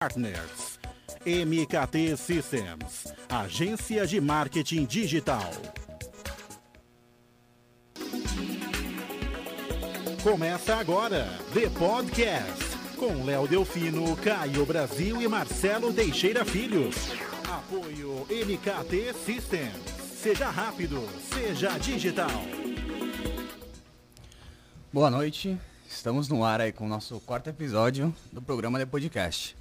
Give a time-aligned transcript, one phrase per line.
[0.00, 0.78] Partners.
[1.26, 5.50] MKT Systems, agência de marketing digital.
[10.22, 12.64] Começa agora The Podcast
[12.96, 16.90] com Léo Delfino, Caio Brasil e Marcelo Teixeira Filho.
[17.50, 19.82] Apoio MKT Systems.
[20.22, 22.30] Seja rápido, seja digital.
[24.92, 25.58] Boa noite,
[25.88, 29.57] estamos no ar aí com o nosso quarto episódio do programa The Podcast.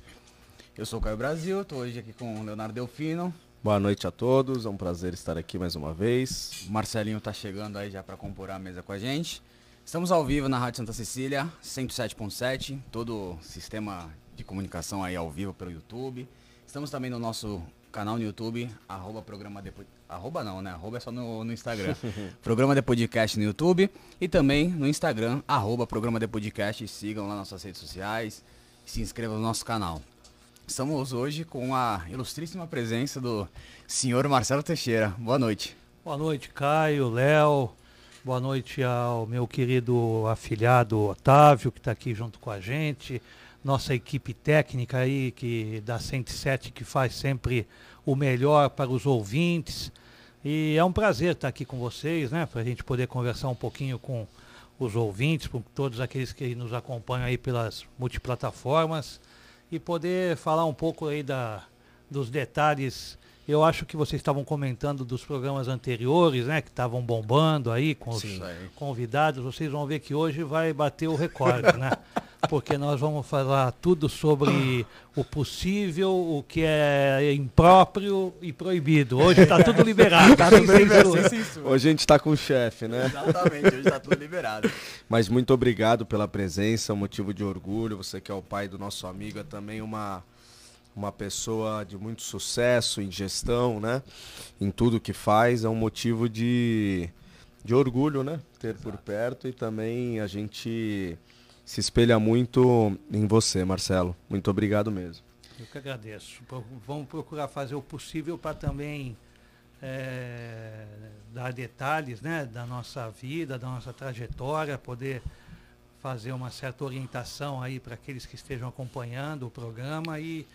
[0.77, 3.33] Eu sou o Caio Brasil, estou hoje aqui com o Leonardo Delfino.
[3.63, 6.67] Boa noite a todos, é um prazer estar aqui mais uma vez.
[6.67, 9.41] O Marcelinho está chegando aí já para compor a mesa com a gente.
[9.83, 15.31] Estamos ao vivo na Rádio Santa Cecília, 107.7, todo o sistema de comunicação aí ao
[15.31, 16.29] vivo pelo YouTube.
[16.67, 17.59] Estamos também no nosso
[17.91, 19.87] canal no YouTube, arroba programa depois.
[20.07, 20.69] Arroba não, né?
[20.69, 21.95] Arroba é só no, no Instagram.
[22.43, 23.89] programa de podcast no YouTube
[24.21, 26.87] e também no Instagram, arroba programa de podcast.
[26.87, 28.43] Sigam lá nossas redes sociais
[28.85, 30.03] e se inscrevam no nosso canal.
[30.67, 33.47] Estamos hoje com a ilustríssima presença do
[33.87, 35.15] senhor Marcelo Teixeira.
[35.17, 35.77] Boa noite.
[36.03, 37.69] Boa noite, Caio, Léo.
[38.21, 43.21] Boa noite ao meu querido afilhado Otávio, que está aqui junto com a gente.
[43.63, 47.65] Nossa equipe técnica aí, que da 107, que faz sempre
[48.05, 49.89] o melhor para os ouvintes.
[50.43, 52.45] E é um prazer estar aqui com vocês, né?
[52.45, 54.27] Para a gente poder conversar um pouquinho com
[54.77, 59.21] os ouvintes, com todos aqueles que nos acompanham aí pelas multiplataformas
[59.71, 61.63] e poder falar um pouco aí da,
[62.09, 63.17] dos detalhes.
[63.47, 66.61] Eu acho que vocês estavam comentando dos programas anteriores, né?
[66.61, 68.41] Que estavam bombando aí com os Sim,
[68.75, 69.41] convidados.
[69.41, 71.91] Vocês vão ver que hoje vai bater o recorde, né?
[72.49, 79.17] Porque nós vamos falar tudo sobre o possível, o que é impróprio e proibido.
[79.17, 80.35] Hoje está tudo liberado.
[80.35, 81.13] tá tudo liberado.
[81.65, 83.05] Hoje a gente está com o chefe, né?
[83.05, 84.69] Exatamente, hoje está tudo liberado.
[85.09, 87.97] Mas muito obrigado pela presença, um motivo de orgulho.
[87.97, 90.23] Você que é o pai do nosso amigo, é também uma
[90.97, 94.01] uma pessoa de muito sucesso em gestão, né?
[94.59, 97.07] Em tudo que faz, é um motivo de,
[97.63, 98.39] de orgulho, né?
[98.59, 98.81] Ter Exato.
[98.81, 101.15] por perto e também a gente
[101.63, 104.15] se espelha muito em você, Marcelo.
[104.27, 105.23] Muito obrigado mesmo.
[105.59, 106.41] Eu que agradeço.
[106.85, 109.15] Vamos procurar fazer o possível para também
[109.81, 110.85] é,
[111.31, 115.21] dar detalhes né, da nossa vida, da nossa trajetória, poder
[115.99, 120.47] fazer uma certa orientação aí para aqueles que estejam acompanhando o programa e,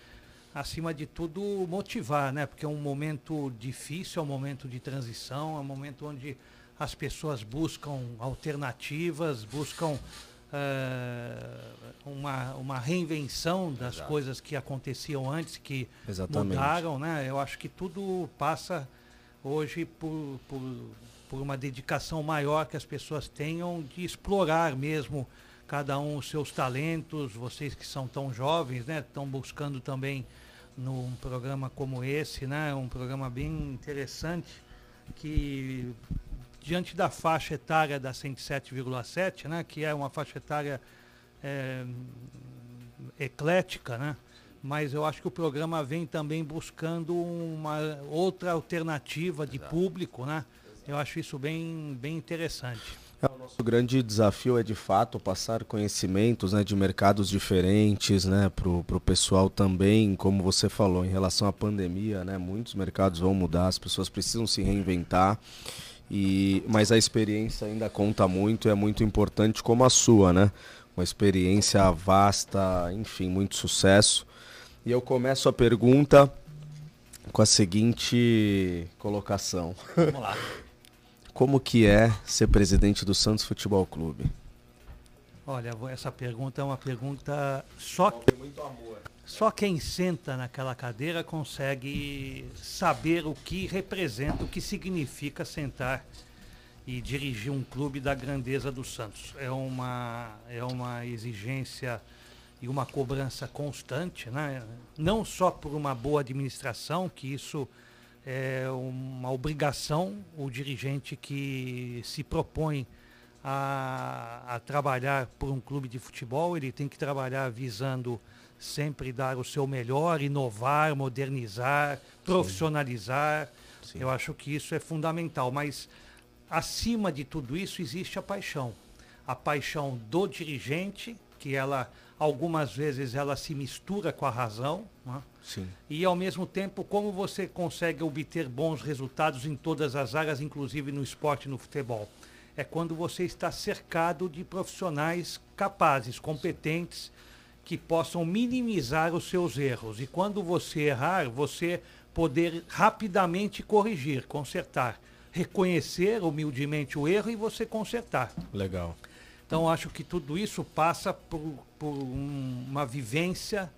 [0.55, 2.47] acima de tudo, motivar, né?
[2.47, 6.37] Porque é um momento difícil, é um momento de transição, é um momento onde
[6.79, 9.99] as pessoas buscam alternativas, buscam
[10.53, 14.09] uh, uma, uma reinvenção das Exato.
[14.09, 16.49] coisas que aconteciam antes, que Exatamente.
[16.49, 17.25] mudaram, né?
[17.29, 18.87] Eu acho que tudo passa
[19.43, 20.61] hoje por, por,
[21.31, 25.27] por uma dedicação maior que as pessoas tenham de explorar mesmo
[25.67, 28.99] cada um os seus talentos, vocês que são tão jovens, né?
[28.99, 30.27] Estão buscando também
[30.77, 32.75] num programa como esse, né?
[32.75, 34.49] Um programa bem interessante
[35.17, 35.93] que
[36.61, 40.81] diante da faixa etária da 107,7, né, que é uma faixa etária
[41.43, 41.85] é,
[43.19, 44.17] eclética, né?
[44.63, 47.79] mas eu acho que o programa vem também buscando uma
[48.09, 49.75] outra alternativa de Exato.
[49.75, 50.45] público, né?
[50.87, 52.97] Eu acho isso bem, bem interessante.
[53.23, 58.51] É, o nosso grande desafio é de fato passar conhecimentos né, de mercados diferentes né,
[58.51, 63.33] para o pessoal também, como você falou, em relação à pandemia, né, muitos mercados vão
[63.33, 65.39] mudar, as pessoas precisam se reinventar.
[66.11, 70.53] E, mas a experiência ainda conta muito e é muito importante como a sua, né?
[70.95, 74.27] Uma experiência vasta, enfim, muito sucesso.
[74.85, 76.31] E eu começo a pergunta
[77.33, 79.75] com a seguinte colocação.
[79.97, 80.37] Vamos lá.
[81.35, 84.31] Como que é ser presidente do Santos Futebol Clube?
[85.47, 88.13] Olha, essa pergunta é uma pergunta só.
[89.25, 96.05] Só quem senta naquela cadeira consegue saber o que representa, o que significa sentar
[96.87, 99.35] e dirigir um clube da grandeza do Santos.
[99.39, 102.01] É uma, é uma exigência
[102.61, 104.63] e uma cobrança constante, né?
[104.97, 107.67] não só por uma boa administração, que isso
[108.25, 112.87] é uma obrigação, o dirigente que se propõe
[113.43, 118.21] a, a trabalhar por um clube de futebol, ele tem que trabalhar visando
[118.59, 123.47] sempre dar o seu melhor, inovar, modernizar, profissionalizar.
[123.83, 123.93] Sim.
[123.93, 123.99] Sim.
[124.01, 125.89] Eu acho que isso é fundamental, mas
[126.49, 128.73] acima de tudo isso existe a paixão.
[129.27, 135.21] A paixão do dirigente, que ela algumas vezes ela se mistura com a razão, né?
[135.91, 140.93] E ao mesmo tempo como você consegue obter bons resultados em todas as áreas, inclusive
[140.93, 142.09] no esporte e no futebol.
[142.57, 147.11] É quando você está cercado de profissionais capazes, competentes,
[147.65, 150.01] que possam minimizar os seus erros.
[150.01, 151.81] E quando você errar, você
[152.13, 155.01] poder rapidamente corrigir, consertar.
[155.31, 158.33] Reconhecer humildemente o erro e você consertar.
[158.53, 158.97] Legal.
[159.47, 161.41] Então, acho que tudo isso passa por,
[161.79, 163.71] por um, uma vivência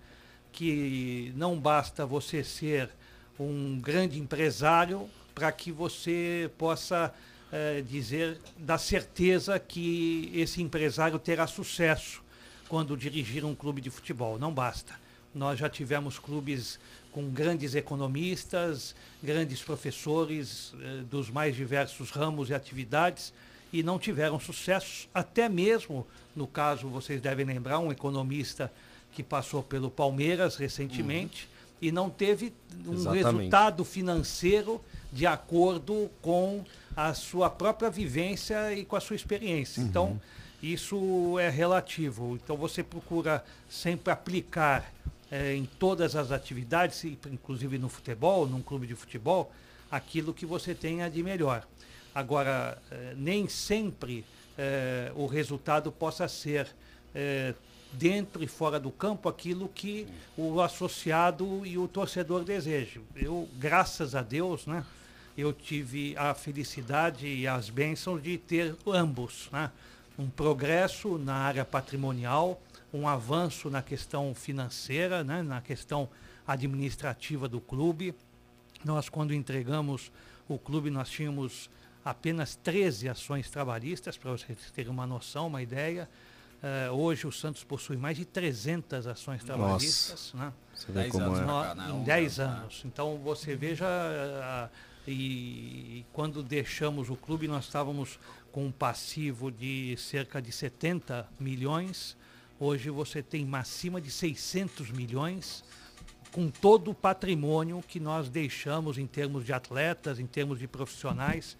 [0.55, 2.89] que não basta você ser
[3.37, 7.13] um grande empresário para que você possa
[7.51, 12.23] eh, dizer da certeza que esse empresário terá sucesso
[12.69, 14.39] quando dirigir um clube de futebol.
[14.39, 14.95] Não basta.
[15.33, 16.79] Nós já tivemos clubes
[17.11, 23.33] com grandes economistas, grandes professores eh, dos mais diversos ramos e atividades
[23.73, 28.71] e não tiveram sucesso, até mesmo, no caso, vocês devem lembrar, um economista
[29.15, 31.77] que passou pelo Palmeiras recentemente uhum.
[31.87, 32.53] e não teve
[32.85, 33.23] um Exatamente.
[33.23, 34.81] resultado financeiro
[35.11, 36.63] de acordo com
[36.95, 39.81] a sua própria vivência e com a sua experiência.
[39.81, 39.87] Uhum.
[39.87, 40.21] Então,
[40.61, 42.37] isso é relativo.
[42.43, 44.93] Então, você procura sempre aplicar
[45.31, 49.51] é, em todas as atividades, inclusive no futebol, num clube de futebol,
[49.89, 51.65] aquilo que você tenha de melhor.
[52.13, 54.23] Agora, eh, nem sempre
[54.57, 56.67] eh, o resultado possa ser
[57.13, 57.53] eh,
[57.91, 63.03] dentro e fora do campo aquilo que o associado e o torcedor desejam.
[63.15, 64.85] Eu, graças a Deus, né,
[65.37, 69.71] eu tive a felicidade e as bênçãos de ter ambos, né?
[70.17, 72.61] Um progresso na área patrimonial,
[72.93, 76.07] um avanço na questão financeira, né, na questão
[76.47, 78.15] administrativa do clube.
[78.83, 80.11] Nós, quando entregamos
[80.47, 81.69] o clube, nós tínhamos
[82.03, 86.07] apenas 13 ações trabalhistas, para vocês terem uma noção, uma ideia.
[86.65, 90.33] Uh, hoje o Santos possui mais de 300 ações trabalhistas.
[90.33, 90.51] Né?
[90.73, 91.75] Você vê como é.
[91.75, 91.91] Né?
[91.91, 92.81] em 10 anos.
[92.85, 94.69] Então você veja, uh,
[95.07, 98.19] e quando deixamos o clube, nós estávamos
[98.51, 102.17] com um passivo de cerca de 70 milhões.
[102.59, 105.63] Hoje você tem acima de 600 milhões
[106.31, 111.55] com todo o patrimônio que nós deixamos em termos de atletas, em termos de profissionais.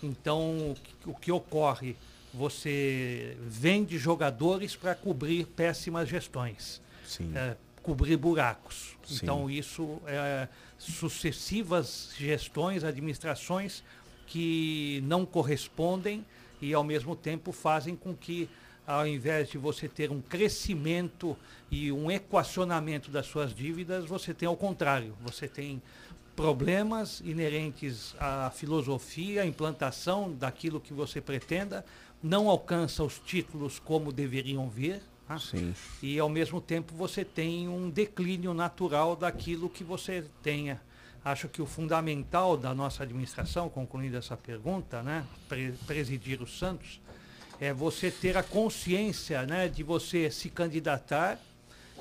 [0.00, 1.96] Então, o que ocorre?
[2.34, 6.82] Você vende jogadores para cobrir péssimas gestões,
[7.32, 8.96] é, cobrir buracos.
[9.06, 9.20] Sim.
[9.22, 13.84] Então, isso é sucessivas gestões, administrações
[14.26, 16.24] que não correspondem
[16.60, 18.48] e, ao mesmo tempo, fazem com que,
[18.84, 21.36] ao invés de você ter um crescimento
[21.70, 25.16] e um equacionamento das suas dívidas, você tem ao contrário.
[25.22, 25.80] Você tem
[26.34, 31.84] problemas inerentes à filosofia, à implantação daquilo que você pretenda,
[32.24, 35.02] não alcança os títulos como deveriam vir.
[35.28, 35.38] Tá?
[36.02, 40.80] E ao mesmo tempo você tem um declínio natural daquilo que você tenha.
[41.22, 45.24] Acho que o fundamental da nossa administração, concluindo essa pergunta, né,
[45.86, 47.00] presidir os Santos,
[47.60, 51.38] é você ter a consciência né, de você se candidatar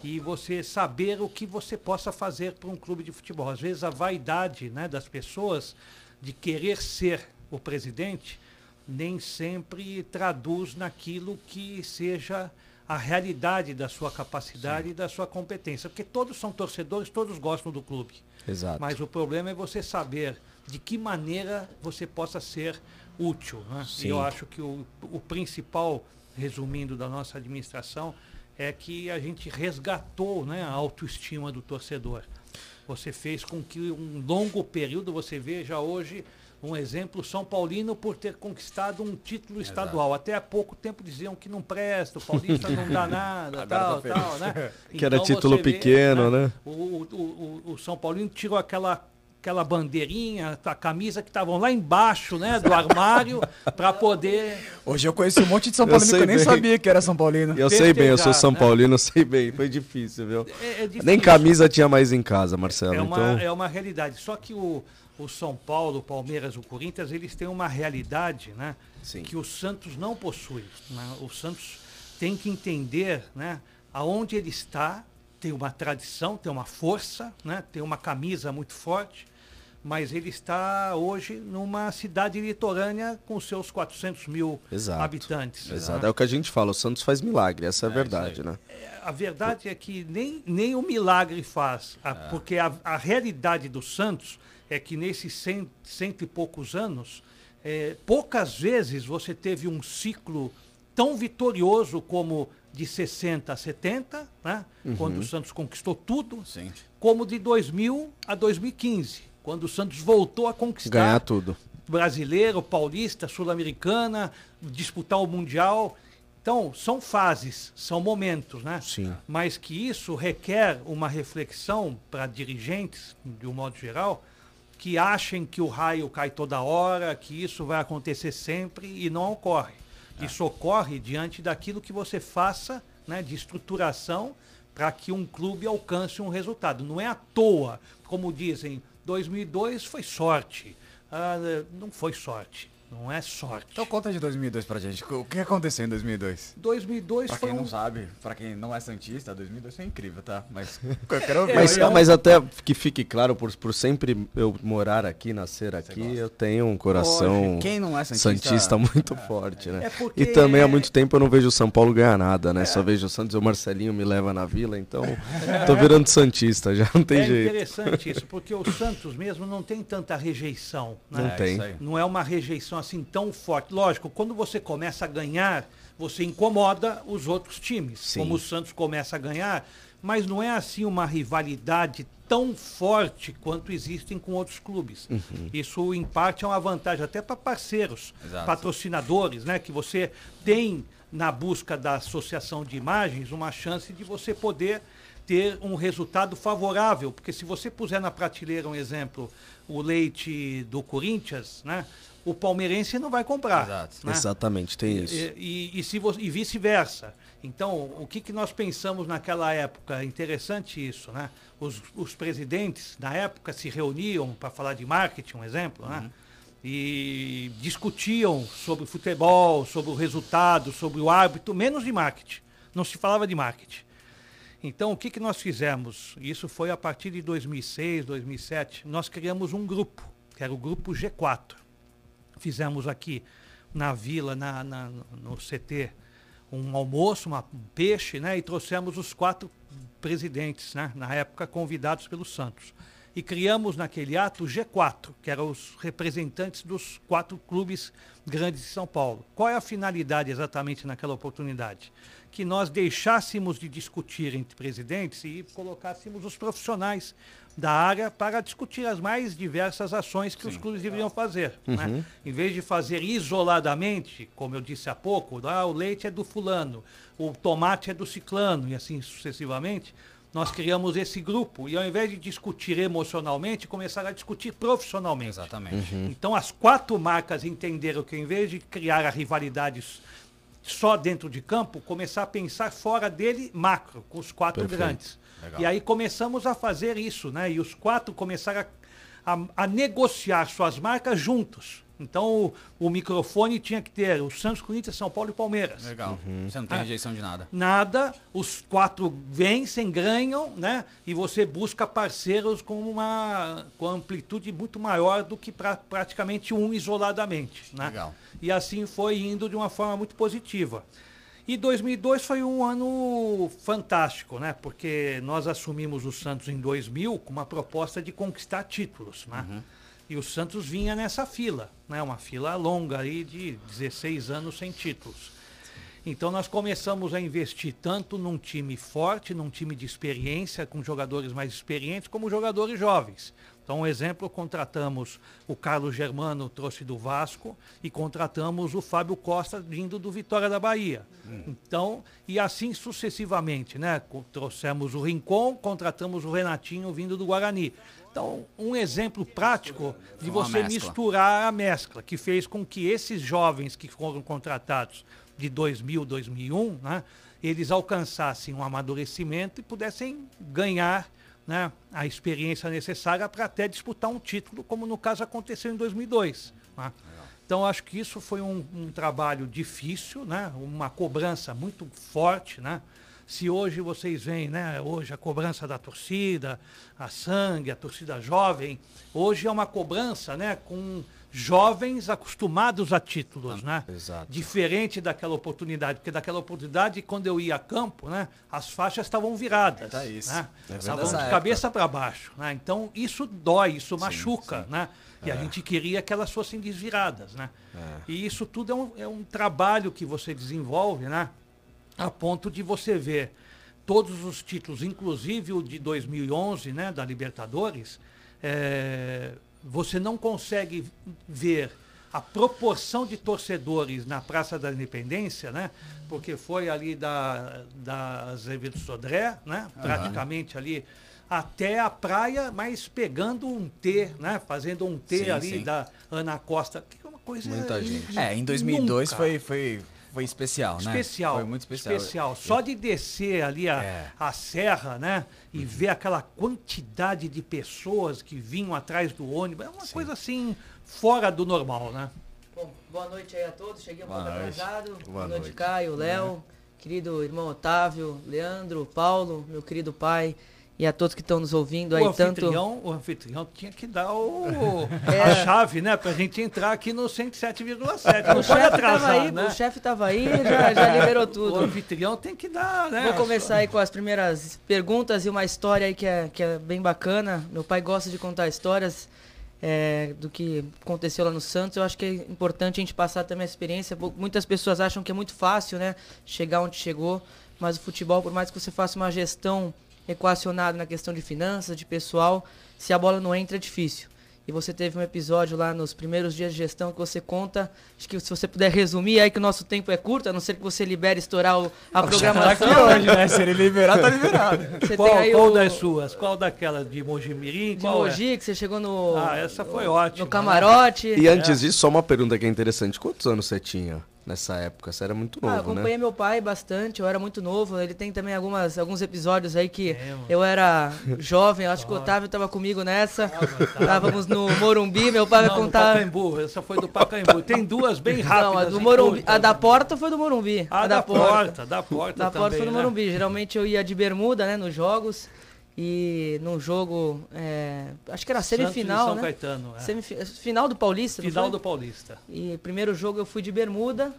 [0.03, 3.49] e você saber o que você possa fazer para um clube de futebol.
[3.49, 5.75] Às vezes a vaidade né, das pessoas
[6.21, 8.39] de querer ser o presidente
[8.87, 12.51] nem sempre traduz naquilo que seja
[12.87, 14.91] a realidade da sua capacidade Sim.
[14.91, 15.89] e da sua competência.
[15.89, 18.15] Porque todos são torcedores, todos gostam do clube.
[18.47, 18.81] Exato.
[18.81, 22.79] Mas o problema é você saber de que maneira você possa ser
[23.17, 23.63] útil.
[23.69, 23.85] Né?
[24.03, 26.05] E eu acho que o, o principal,
[26.35, 28.13] resumindo, da nossa administração
[28.57, 32.23] é que a gente resgatou né, a autoestima do torcedor.
[32.87, 36.23] Você fez com que um longo período, você veja hoje
[36.63, 40.09] um exemplo, São Paulino por ter conquistado um título estadual.
[40.09, 40.21] Exato.
[40.21, 44.13] Até há pouco tempo diziam que não presta, o Paulista não dá nada, tal, tá
[44.13, 44.71] tal, né?
[44.89, 46.43] Que era então título pequeno, vê, né?
[46.45, 46.51] né?
[46.63, 49.05] O, o, o, o São Paulino tirou aquela
[49.43, 53.41] aquela bandeirinha, a camisa que estavam lá embaixo, né, do armário,
[53.75, 54.57] para poder.
[54.85, 56.45] Hoje eu conheci um monte de São Paulino que eu nem bem.
[56.45, 57.53] sabia que era São Paulino.
[57.59, 58.59] Eu sei bem, eu sou São né?
[58.59, 59.51] Paulino, eu sei bem.
[59.51, 60.47] Foi difícil, viu?
[60.61, 61.03] É, é difícil.
[61.03, 62.95] Nem camisa tinha mais em casa, Marcelo.
[62.95, 63.39] É uma, então...
[63.39, 64.15] é uma realidade.
[64.17, 64.81] Só que o,
[65.17, 69.23] o São Paulo, o Palmeiras, o Corinthians, eles têm uma realidade, né, Sim.
[69.23, 70.65] que o Santos não possui.
[70.89, 71.17] Né?
[71.21, 71.79] O Santos
[72.19, 73.61] tem que entender, né,
[73.93, 75.03] aonde ele está.
[75.39, 77.61] Tem uma tradição, tem uma força, né?
[77.69, 79.27] tem uma camisa muito forte,
[79.83, 85.03] mas ele está hoje numa cidade litorânea com seus 400 mil Exato.
[85.03, 85.69] habitantes.
[85.69, 86.07] Exato, né?
[86.07, 88.41] é o que a gente fala, o Santos faz milagre, essa é a é verdade,
[88.41, 88.57] né?
[88.69, 92.13] É, a verdade é que nem, nem o milagre faz, a, é.
[92.29, 94.39] porque a, a, realidade do Santos
[94.69, 97.23] é que nesses cento, cento e poucos anos,
[97.63, 100.51] é, poucas vezes você teve um ciclo
[100.95, 104.65] tão vitorioso como de 60 a 70, né?
[104.83, 104.95] Uhum.
[104.95, 106.71] quando o Santos conquistou tudo, Sim.
[106.99, 110.97] como de 2000 a 2015 quando o Santos voltou a conquistar.
[110.97, 111.55] Ganhar tudo.
[111.87, 115.97] Brasileiro, paulista, sul-americana, disputar o Mundial.
[116.41, 118.79] Então, são fases, são momentos, né?
[118.81, 119.13] Sim.
[119.27, 124.23] Mas que isso requer uma reflexão para dirigentes, de um modo geral,
[124.83, 129.31] que achem que o raio cai toda hora, que isso vai acontecer sempre e não
[129.31, 129.71] ocorre.
[130.19, 130.25] É.
[130.25, 134.35] Isso ocorre diante daquilo que você faça né, de estruturação
[134.75, 136.83] para que um clube alcance um resultado.
[136.83, 140.75] Não é à toa, como dizem, 2002 foi sorte.
[141.09, 141.37] Ah,
[141.79, 142.69] não foi sorte.
[142.93, 143.67] Não é sorte.
[143.71, 145.03] Então conta de 2002 pra gente.
[145.03, 146.53] O que aconteceu em 2002?
[146.57, 147.61] 2002 pra foi quem um...
[147.61, 150.45] não sabe, pra quem não é santista, 2002 foi incrível, tá?
[150.51, 151.55] Mas eu quero ver.
[151.55, 156.29] mas, mas até que fique claro, por, por sempre eu morar aqui, nascer aqui, eu
[156.29, 159.85] tenho um coração quem não é santista, santista muito é, forte, né?
[159.85, 160.21] É porque...
[160.21, 162.61] E também há muito tempo eu não vejo o São Paulo ganhar nada, né?
[162.61, 162.65] É.
[162.65, 165.03] Só vejo o Santos e o Marcelinho me leva na vila, então
[165.65, 167.47] tô virando santista, já não tem é jeito.
[167.47, 171.23] É interessante isso, porque o Santos mesmo não tem tanta rejeição, né?
[171.23, 171.75] Não tem.
[171.79, 177.01] Não é uma rejeição assim tão forte Lógico, quando você começa a ganhar, você incomoda
[177.05, 177.99] os outros times.
[177.99, 178.19] Sim.
[178.19, 179.67] Como o Santos começa a ganhar,
[180.01, 185.07] mas não é assim uma rivalidade tão forte quanto existem com outros clubes.
[185.09, 185.49] Uhum.
[185.53, 188.45] Isso, em parte, é uma vantagem até para parceiros, Exato.
[188.45, 189.59] patrocinadores, né?
[189.59, 190.11] Que você
[190.43, 194.81] tem na busca da associação de imagens uma chance de você poder
[195.25, 199.31] ter um resultado favorável, porque se você puser na prateleira um exemplo,
[199.67, 201.85] o leite do Corinthians, né?
[202.25, 203.65] O palmeirense não vai comprar.
[203.65, 204.07] Exato.
[204.07, 204.13] Né?
[204.13, 205.13] Exatamente, tem isso.
[205.13, 207.13] E, e, e, se e vice-versa.
[207.43, 210.03] Então, o que, que nós pensamos naquela época?
[210.03, 211.29] Interessante isso, né?
[211.59, 215.97] Os, os presidentes, na época, se reuniam para falar de marketing, um exemplo, né?
[215.97, 216.03] uhum.
[216.03, 216.11] né?
[216.65, 222.39] E discutiam sobre o futebol, sobre o resultado, sobre o árbitro, menos de marketing.
[222.73, 223.83] Não se falava de marketing.
[224.63, 226.15] Então, o que, que nós fizemos?
[226.21, 228.87] Isso foi a partir de 2006, 2007.
[228.87, 231.62] Nós criamos um grupo, que era o grupo G4
[232.43, 233.23] fizemos aqui
[233.73, 235.91] na vila, na, na no CT,
[236.51, 238.37] um almoço, uma, um peixe, né?
[238.37, 239.49] E trouxemos os quatro
[240.01, 240.91] presidentes, né?
[240.93, 242.73] Na época, convidados pelo Santos.
[243.15, 247.93] E criamos naquele ato o G4, que eram os representantes dos quatro clubes
[248.25, 249.23] grandes de São Paulo.
[249.35, 251.93] Qual é a finalidade exatamente naquela oportunidade?
[252.31, 257.13] Que nós deixássemos de discutir entre presidentes e colocássemos os profissionais
[257.55, 260.49] da área para discutir as mais diversas ações que Sim.
[260.49, 261.53] os clubes deveriam fazer.
[261.67, 261.85] Né?
[261.85, 261.97] Uhum.
[261.97, 262.05] Né?
[262.25, 266.23] Em vez de fazer isoladamente, como eu disse há pouco, ah, o leite é do
[266.23, 266.83] fulano,
[267.17, 269.93] o tomate é do ciclano e assim sucessivamente,
[270.33, 275.31] nós criamos esse grupo e ao invés de discutir emocionalmente, começaram a discutir profissionalmente.
[275.31, 275.93] Exatamente.
[275.93, 276.07] Uhum.
[276.07, 280.01] Então as quatro marcas entenderam que em vez de criar a rivalidades
[280.63, 284.79] só dentro de campo, começar a pensar fora dele macro, com os quatro Perfeito.
[284.79, 285.19] grandes.
[285.43, 285.61] Legal.
[285.61, 287.51] E aí começamos a fazer isso, né?
[287.51, 288.65] E os quatro começaram
[289.25, 291.83] a, a, a negociar suas marcas juntos.
[292.03, 295.83] Então o, o, microfone tinha que ter o Santos, Corinthians, São Paulo e Palmeiras.
[295.85, 296.19] Legal.
[296.25, 296.49] Uhum.
[296.49, 297.47] Você não tem ah, rejeição de nada.
[297.51, 298.13] Nada.
[298.33, 300.85] Os quatro vencem, ganham, né?
[301.05, 306.73] E você busca parceiros com uma com amplitude muito maior do que pra, praticamente um
[306.73, 307.75] isoladamente.
[307.75, 307.85] Né?
[307.85, 308.13] Legal.
[308.41, 310.83] E assim foi indo de uma forma muito positiva.
[311.45, 314.53] E 2002 foi um ano fantástico, né?
[314.53, 319.45] Porque nós assumimos o Santos em 2000 com uma proposta de conquistar títulos, né?
[319.49, 319.63] Uhum.
[320.13, 321.99] E o Santos vinha nessa fila, né?
[321.99, 325.31] Uma fila longa aí de 16 anos sem títulos.
[326.05, 331.33] Então nós começamos a investir tanto num time forte, num time de experiência, com jogadores
[331.33, 333.33] mais experientes, como jogadores jovens.
[333.63, 339.61] Então, um exemplo, contratamos o Carlos Germano, trouxe do Vasco, e contratamos o Fábio Costa,
[339.61, 341.05] vindo do Vitória da Bahia.
[341.25, 341.43] Hum.
[341.47, 344.01] Então, e assim sucessivamente, né?
[344.33, 347.73] Trouxemos o Rincon, contratamos o Renatinho, vindo do Guarani.
[348.11, 353.77] Então, um exemplo prático de você misturar a mescla, que fez com que esses jovens
[353.77, 355.05] que foram contratados
[355.37, 357.03] de 2000, 2001, né?
[357.41, 361.09] Eles alcançassem um amadurecimento e pudessem ganhar
[361.45, 366.53] né, a experiência necessária para até disputar um título, como no caso aconteceu em 2002.
[366.77, 366.91] Né?
[367.45, 370.51] Então, acho que isso foi um, um, trabalho difícil, né?
[370.55, 372.61] uma cobrança muito forte.
[372.61, 372.81] Né?
[373.27, 376.59] Se hoje vocês veem, né, hoje a cobrança da torcida,
[376.97, 378.79] a sangue, a torcida jovem,
[379.13, 381.03] hoje é uma cobrança né, com
[381.35, 383.83] jovens acostumados a títulos, né?
[383.89, 384.31] Exato.
[384.31, 389.35] Diferente daquela oportunidade, porque daquela oportunidade, quando eu ia a campo, né, as faixas estavam
[389.35, 390.31] viradas, tá isso.
[390.31, 390.47] né?
[390.69, 392.53] É estavam de cabeça para baixo, né?
[392.53, 394.71] Então isso dói, isso sim, machuca, sim.
[394.71, 394.89] né?
[395.25, 395.33] E é.
[395.33, 397.49] a gente queria que elas fossem desviradas, né?
[397.73, 397.79] É.
[398.07, 401.29] E isso tudo é um, é um trabalho que você desenvolve, né?
[401.97, 403.33] A ponto de você ver
[403.87, 407.99] todos os títulos, inclusive o de 2011, né, da Libertadores,
[408.41, 410.85] é, você não consegue
[411.27, 411.71] ver
[412.11, 415.71] a proporção de torcedores na Praça da Independência, né?
[416.07, 419.67] Porque foi ali da, da Azevedo Sodré, né?
[419.81, 420.85] Praticamente ali
[421.27, 424.39] até a praia, mas pegando um T, né?
[424.47, 425.63] Fazendo um T Sim, ali sim.
[425.63, 428.17] da Ana Costa, que é uma coisa Muita gente.
[428.19, 429.17] É, em 2002 Nunca.
[429.17, 429.81] foi, foi,
[430.13, 430.91] foi especial, né?
[430.99, 431.35] Especial.
[431.35, 432.35] Foi muito especial.
[432.35, 434.11] Só de descer ali a, É.
[434.19, 435.25] a serra, né?
[435.51, 435.65] E Uhum.
[435.65, 439.65] ver aquela quantidade de pessoas que vinham atrás do ônibus.
[439.65, 440.55] É uma coisa assim,
[440.85, 442.11] fora do normal, né?
[442.55, 443.81] Bom, boa noite aí a todos.
[443.81, 444.61] Cheguei um Boa pouco noite.
[444.61, 444.91] atrasado.
[444.91, 445.55] Boa Boa noite, noite.
[445.55, 446.43] Caio, Léo,
[446.77, 450.35] querido irmão Otávio, Leandro, Paulo, meu querido pai
[450.77, 452.41] e a todos que estão nos ouvindo aí o tanto.
[452.41, 455.21] anfitrião, o anfitrião tinha que dar o, É.
[455.21, 455.95] a chave, né?
[455.95, 458.33] Pra gente entrar aqui no 107,7.
[458.33, 459.45] Não O chefe tava aí, né?
[459.47, 461.59] o chefe tava aí, já, já liberou O tudo.
[461.59, 463.03] anfitrião tem que dar, né?
[463.03, 466.57] Vou começar aí com as primeiras perguntas e uma história aí que é, que é
[466.57, 467.43] bem bacana.
[467.51, 469.07] Meu pai gosta de contar histórias
[469.61, 471.77] é, do que aconteceu lá no Santos.
[471.77, 473.95] Eu acho que é importante a gente passar também a experiência.
[473.95, 475.95] Mu- Muitas pessoas acham que é muito fácil, né?
[476.25, 477.21] Chegar onde chegou,
[477.59, 479.71] mas o futebol, por mais que você faça uma gestão
[480.07, 482.45] equacionada na questão de finanças, de pessoal,
[482.77, 484.07] se a bola não entra é difícil.
[484.45, 487.71] E você teve um episódio lá nos primeiros dias de gestão que você conta.
[487.97, 490.41] Acho que se você puder resumir aí que o nosso tempo é curto, a não
[490.41, 492.67] ser que você libere estourar o- a programação.
[492.87, 493.25] hoje, né?
[493.29, 494.67] Se ele liberar, tá liberado.
[494.85, 496.13] Você Qual, tem aí qual o das suas?
[496.13, 497.75] Qual daquela de Mojimirim?
[497.77, 498.09] de Qual é?
[498.09, 500.25] Mogi, que você chegou no, Ah, essa foi ótima.
[500.25, 501.07] no camarote.
[501.07, 502.99] E antes disso, só uma pergunta que é interessante.
[502.99, 504.91] Quantos anos você tinha nessa época?
[504.91, 505.97] Você era muito Ah, eu novo, acompanhei né?
[505.97, 507.79] meu pai bastante, eu era muito novo.
[507.79, 511.95] Ele tem também algumas, alguns episódios aí que É, eu era jovem, acho que o
[511.95, 513.31] Otávio estava comigo nessa.
[513.79, 515.93] Estávamos no Morumbi, meu pai vai Não, do contar.
[515.93, 517.41] Pacaembu, essa foi do Pacaembu.
[517.41, 518.51] Tem duas bem rápidas.
[518.53, 519.17] Não, a do e Morumbi.
[519.17, 520.67] curtas, A da porta foi do Morumbi.
[520.71, 522.77] A da porta, da porta Da porta também, foi no né?
[522.77, 523.11] Morumbi.
[523.11, 525.29] Geralmente eu ia de bermuda, né, nos jogos.
[525.77, 529.21] E num jogo, é, acho que era Santos semifinal, São né?
[529.21, 529.79] Caetano, é.
[529.79, 532.17] Semifi- final do Paulista, Final do Paulista.
[532.29, 534.13] E primeiro jogo eu fui de bermuda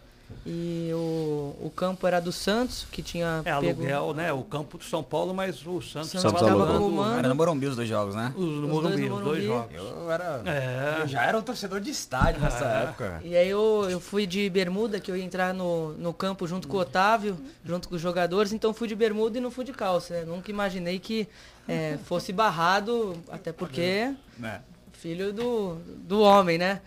[0.47, 3.67] e o, o campo era do Santos, que tinha É pego...
[3.83, 4.33] aluguel, né?
[4.33, 7.19] O campo de São Paulo, mas o Santos Santos estava tava alugando.
[7.19, 8.33] Era no Morumbi os dois jogos, né?
[8.37, 9.75] os no Os dois Morumbi, os dois jogos.
[9.75, 10.43] Eu era.
[10.45, 11.03] É.
[11.03, 12.83] Eu já era um torcedor de estádio nessa É.
[12.85, 13.21] época.
[13.25, 16.69] E aí eu, eu fui de bermuda, que eu ia entrar no, no campo junto
[16.69, 19.73] com o Otávio, junto com os jogadores, então fui de bermuda e não fui de
[19.73, 20.15] calça.
[20.15, 20.25] né?
[20.25, 21.29] Nunca imaginei que
[21.69, 24.61] é, fosse barrado, até porque Né?
[24.93, 26.81] filho do, do homem, né?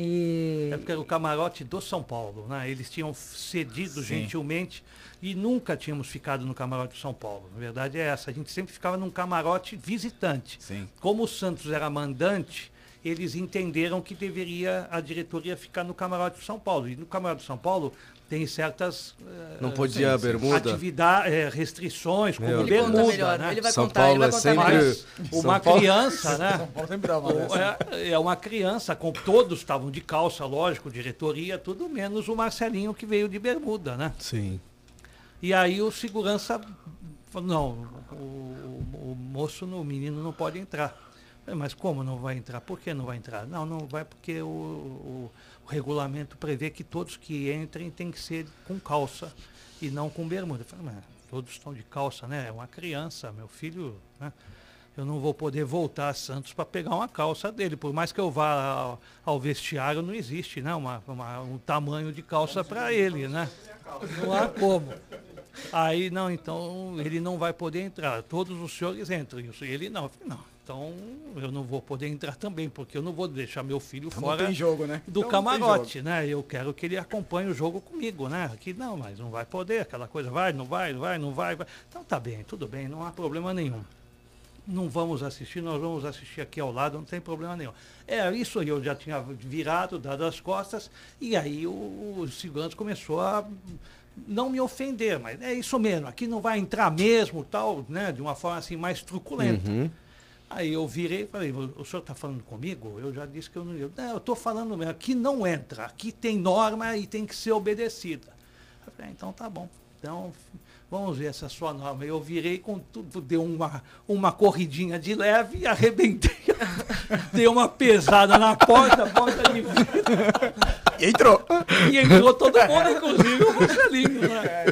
[0.00, 2.70] E É porque era o camarote do São Paulo, né?
[2.70, 4.20] Eles tinham cedido Sim.
[4.20, 4.84] gentilmente
[5.20, 7.50] e nunca tínhamos ficado no camarote do São Paulo.
[7.56, 10.56] A verdade é essa, a gente sempre ficava num camarote visitante.
[10.60, 10.88] Sim.
[11.00, 12.70] Como o Santos era mandante,
[13.04, 16.88] eles entenderam que deveria a diretoria ficar no camarote do São Paulo.
[16.88, 17.92] E no camarote do São Paulo
[18.28, 20.56] tem certas eh, Não podia sim, bermuda?
[20.56, 23.52] atividade, eh, restrições, como Meu bermuda, melhor, né?
[23.52, 26.58] ele vai São contar, Paulo ele vai é contar sempre- São uma Paulo- criança, né?
[26.88, 27.78] São Paulo O- dessa.
[27.92, 32.92] É, é uma criança, com todos estavam de calça, lógico, diretoria, tudo menos o Marcelinho
[32.92, 34.12] que veio de bermuda, né?
[34.18, 34.60] Sim.
[35.40, 36.60] E aí o segurança
[37.30, 38.82] falou, não, o,
[39.12, 41.07] o moço, no- o menino não pode entrar.
[41.48, 42.60] Falei, Mas como não vai entrar?
[42.60, 43.46] Por que não vai entrar?
[43.46, 45.30] Não, não vai porque o, o-
[45.64, 49.32] o regulamento prevê que todos que entrem têm que ser com calça
[49.80, 50.60] e não com bermuda.
[50.60, 50.96] Eu falei, mas
[51.30, 52.48] todos estão de calça, né?
[52.48, 54.30] É uma criança, meu filho, né?
[54.94, 57.76] Eu não vou poder voltar a Santos para pegar uma calça dele.
[57.76, 60.74] Por mais que eu vá ao, ao vestiário, não existe né?
[60.74, 63.48] uma, uma- um tamanho de calça para ele, né?
[64.20, 64.92] Não há como.
[65.72, 68.22] Aí, não, então ele não vai poder entrar.
[68.22, 69.40] Todos os senhores entram.
[69.40, 70.02] E ele não.
[70.04, 70.92] Eu falei, não, então
[71.36, 74.52] eu não vou poder entrar também, porque eu não vou deixar meu filho Então fora
[74.52, 75.00] jogo, né?
[75.08, 76.28] do Então camarote, né?
[76.28, 78.50] Eu quero que ele acompanhe o jogo comigo, né?
[78.52, 81.56] Aqui não, mas não vai poder, aquela coisa, vai, não vai, não vai, não vai.
[81.56, 81.66] vai.
[81.88, 83.82] Então tá bem, tudo bem, não há problema nenhum.
[84.66, 87.72] Não vamos assistir, nós vamos assistir aqui ao lado, não tem problema nenhum.
[88.06, 92.76] É isso aí, eu já tinha virado, dado as costas, e aí o, o segurança
[92.76, 93.46] começou a
[94.26, 98.12] não me ofender, mas é isso mesmo, aqui não vai entrar mesmo, tal, né?
[98.12, 99.70] De uma forma assim mais truculenta.
[99.70, 99.90] Uhum.
[100.50, 102.98] Aí eu virei e falei, o senhor está falando comigo?
[102.98, 103.90] Eu já disse que eu não ia.
[103.94, 107.52] Não, eu estou falando mesmo, aqui não entra, aqui tem norma e tem que ser
[107.52, 108.28] obedecida.
[108.86, 109.68] Eu falei, ah, então tá bom.
[109.98, 110.32] Então,
[110.90, 112.04] vamos ver essa sua norma.
[112.04, 116.36] Eu virei com tudo, dei uma, uma corridinha de leve e arrebentei.
[117.32, 119.86] Dei uma pesada na porta, a porta de vidro,
[120.98, 121.44] E entrou.
[121.90, 124.20] e entrou todo mundo, inclusive o Marcelinho.
[124.20, 124.70] Né?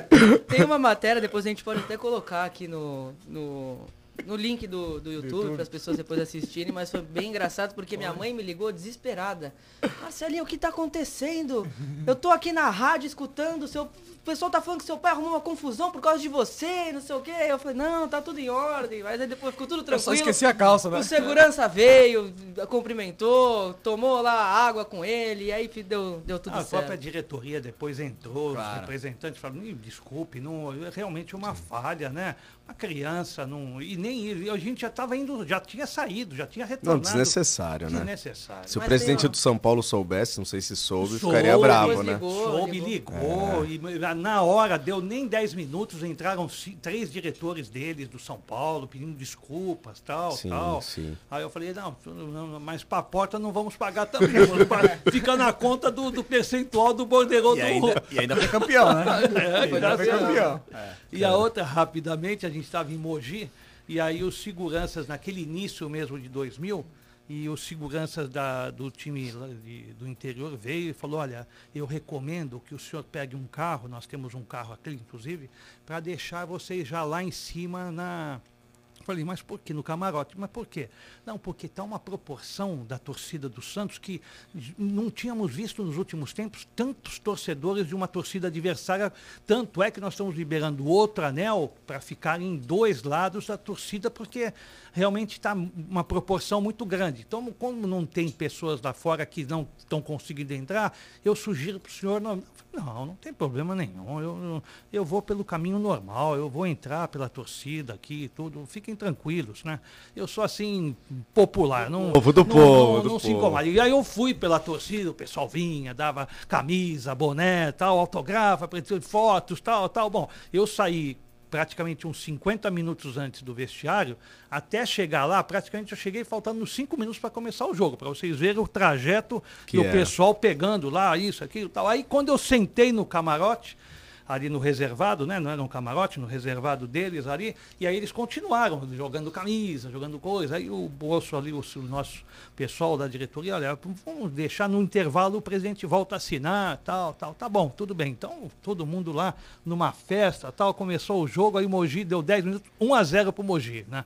[0.48, 3.86] Tem uma matéria, depois a gente pode até colocar aqui no, no,
[4.24, 7.96] no link do, do YouTube para as pessoas depois assistirem, mas foi bem engraçado porque
[7.96, 9.54] minha mãe me ligou desesperada.
[10.00, 11.66] Marcelinho, o que tá acontecendo?
[12.06, 13.88] Eu tô aqui na rádio escutando, seu
[14.26, 17.00] o pessoal tá falando que seu pai arrumou uma confusão por causa de você, não
[17.00, 17.30] sei o quê.
[17.48, 19.00] Eu falei, não, tá tudo em ordem.
[19.00, 20.00] Mas aí depois ficou tudo tranquilo.
[20.00, 20.98] Eu só esqueci a calça, né?
[20.98, 22.34] O segurança veio,
[22.68, 26.74] cumprimentou, tomou lá água com ele, e aí deu, deu tudo a certo.
[26.74, 28.74] A própria diretoria depois entrou, Claro.
[28.74, 32.34] os representantes falaram, "Ih, desculpe, não, é realmente uma falha, né?
[32.68, 36.48] Uma criança, não, e nem ele, a gente já estava indo, já tinha saído, já
[36.48, 37.00] tinha Não, retornado.
[37.04, 37.98] desnecessário, né?
[37.98, 38.68] Desnecessário.
[38.68, 41.56] Se o Mas presidente tem do São Paulo soubesse, não sei se soube, Soube, ficaria
[41.56, 42.14] bravo, né?
[42.14, 42.50] ligou.
[42.50, 43.78] Soube, ligou, e
[44.16, 46.48] na hora, deu nem 10 minutos, entraram
[46.82, 50.82] três diretores deles do São Paulo, pedindo desculpas, tal, Sim, tal.
[50.82, 51.16] sim.
[51.30, 54.28] Aí eu falei, não, não, não, mas pra porta não vamos pagar também,
[55.12, 58.92] fica na conta do, do percentual do borderô E do ainda, e ainda foi campeão,
[58.92, 59.04] né?
[59.36, 60.20] É, Foi graças a Deus.
[60.28, 60.60] campeão.
[61.12, 63.50] E a outra, rapidamente, a gente estava em Mogi,
[63.88, 66.84] e aí os seguranças, naquele início mesmo de 2000,
[67.28, 69.32] e os seguranças da, do time
[69.64, 73.88] de- do interior veio e falou, olha, eu recomendo que o senhor pegue um carro,
[73.88, 75.50] nós temos um carro aqui, inclusive,
[75.84, 78.40] para deixar vocês já lá em cima na...
[79.06, 80.34] Falei, mas por que no camarote?
[80.36, 80.88] Mas por quê?
[81.24, 84.20] Não, porque está uma proporção da torcida do Santos que
[84.76, 89.12] não tínhamos visto nos últimos tempos tantos torcedores de uma torcida adversária.
[89.46, 94.10] Tanto é que nós estamos liberando outro anel para ficar em dois lados da torcida,
[94.10, 94.52] porque
[94.96, 97.22] realmente está uma proporção muito grande.
[97.26, 101.90] Então, como não tem pessoas lá fora que não estão conseguindo entrar, eu sugiro para
[101.90, 102.18] o senhor.
[102.18, 104.20] Não, não, não tem problema nenhum.
[104.20, 108.64] Eu, eu vou pelo caminho normal, eu vou entrar pela torcida aqui e tudo.
[108.66, 109.80] Fiquem tranquilos, né?
[110.14, 110.96] Eu sou assim,
[111.34, 111.90] popular.
[111.90, 113.38] Não, Povo do não, povo, não, não se povo.
[113.38, 113.66] incomoda.
[113.66, 118.66] E aí eu fui pela torcida, o pessoal vinha, dava camisa, boné, tal, autógrafa,
[119.02, 120.08] fotos, tal, tal.
[120.08, 121.18] Bom, eu saí
[121.50, 124.16] praticamente uns 50 minutos antes do vestiário,
[124.50, 128.08] até chegar lá, praticamente eu cheguei faltando uns 5 minutos para começar o jogo, para
[128.08, 129.92] vocês verem o trajeto Que do é.
[129.92, 131.86] pessoal pegando lá, isso, aquilo, tal.
[131.86, 133.76] Aí quando eu sentei no camarote,
[134.28, 135.38] ali no reservado, né?
[135.38, 140.18] Não era um camarote, no reservado deles ali, e aí eles continuaram jogando camisa, jogando
[140.18, 140.56] coisa.
[140.56, 145.38] Aí o bolso ali, o, o nosso pessoal da diretoria, olha, vamos deixar no intervalo
[145.38, 147.34] o presidente volta a assinar, tal, tal.
[147.34, 148.12] Tá bom, tudo bem.
[148.12, 149.34] Então, todo mundo lá
[149.64, 153.32] numa festa, tal, começou o jogo, aí o Mogi deu 10 minutos, 1 a 0
[153.32, 154.04] pro Mogi, né?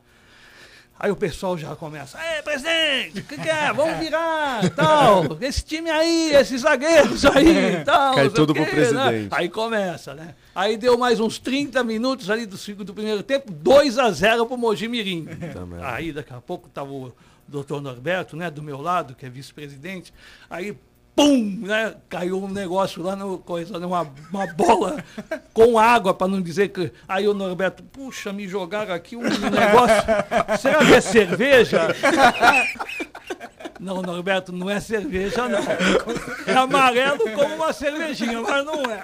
[1.03, 3.73] Aí o pessoal já começa, Ei, presidente, o que, que é?
[3.73, 8.17] Vamos virar, tal, esse time aí, esses zagueiros aí, tal.
[8.17, 9.23] Cai tudo o pro quê, presidente.
[9.23, 9.29] Né?
[9.31, 10.35] Aí começa, né?
[10.55, 14.59] Aí deu mais uns 30 minutos ali do, do primeiro tempo, 2 a 0 pro
[14.59, 15.27] Mogi Mirim.
[15.83, 17.11] Aí daqui a pouco tava o
[17.49, 20.13] doutor Norberto, né, do meu lado, que é vice-presidente,
[20.51, 20.77] aí
[21.21, 25.05] pum, né, caiu um negócio lá no coisa, numa uma bola
[25.53, 30.03] com água, para não dizer que aí o Norberto, puxa, me jogaram aqui um negócio,
[30.59, 31.95] será que é cerveja?
[33.79, 35.61] Não, Norberto, não é cerveja, não.
[36.47, 39.03] É amarelo como uma cervejinha, mas não é.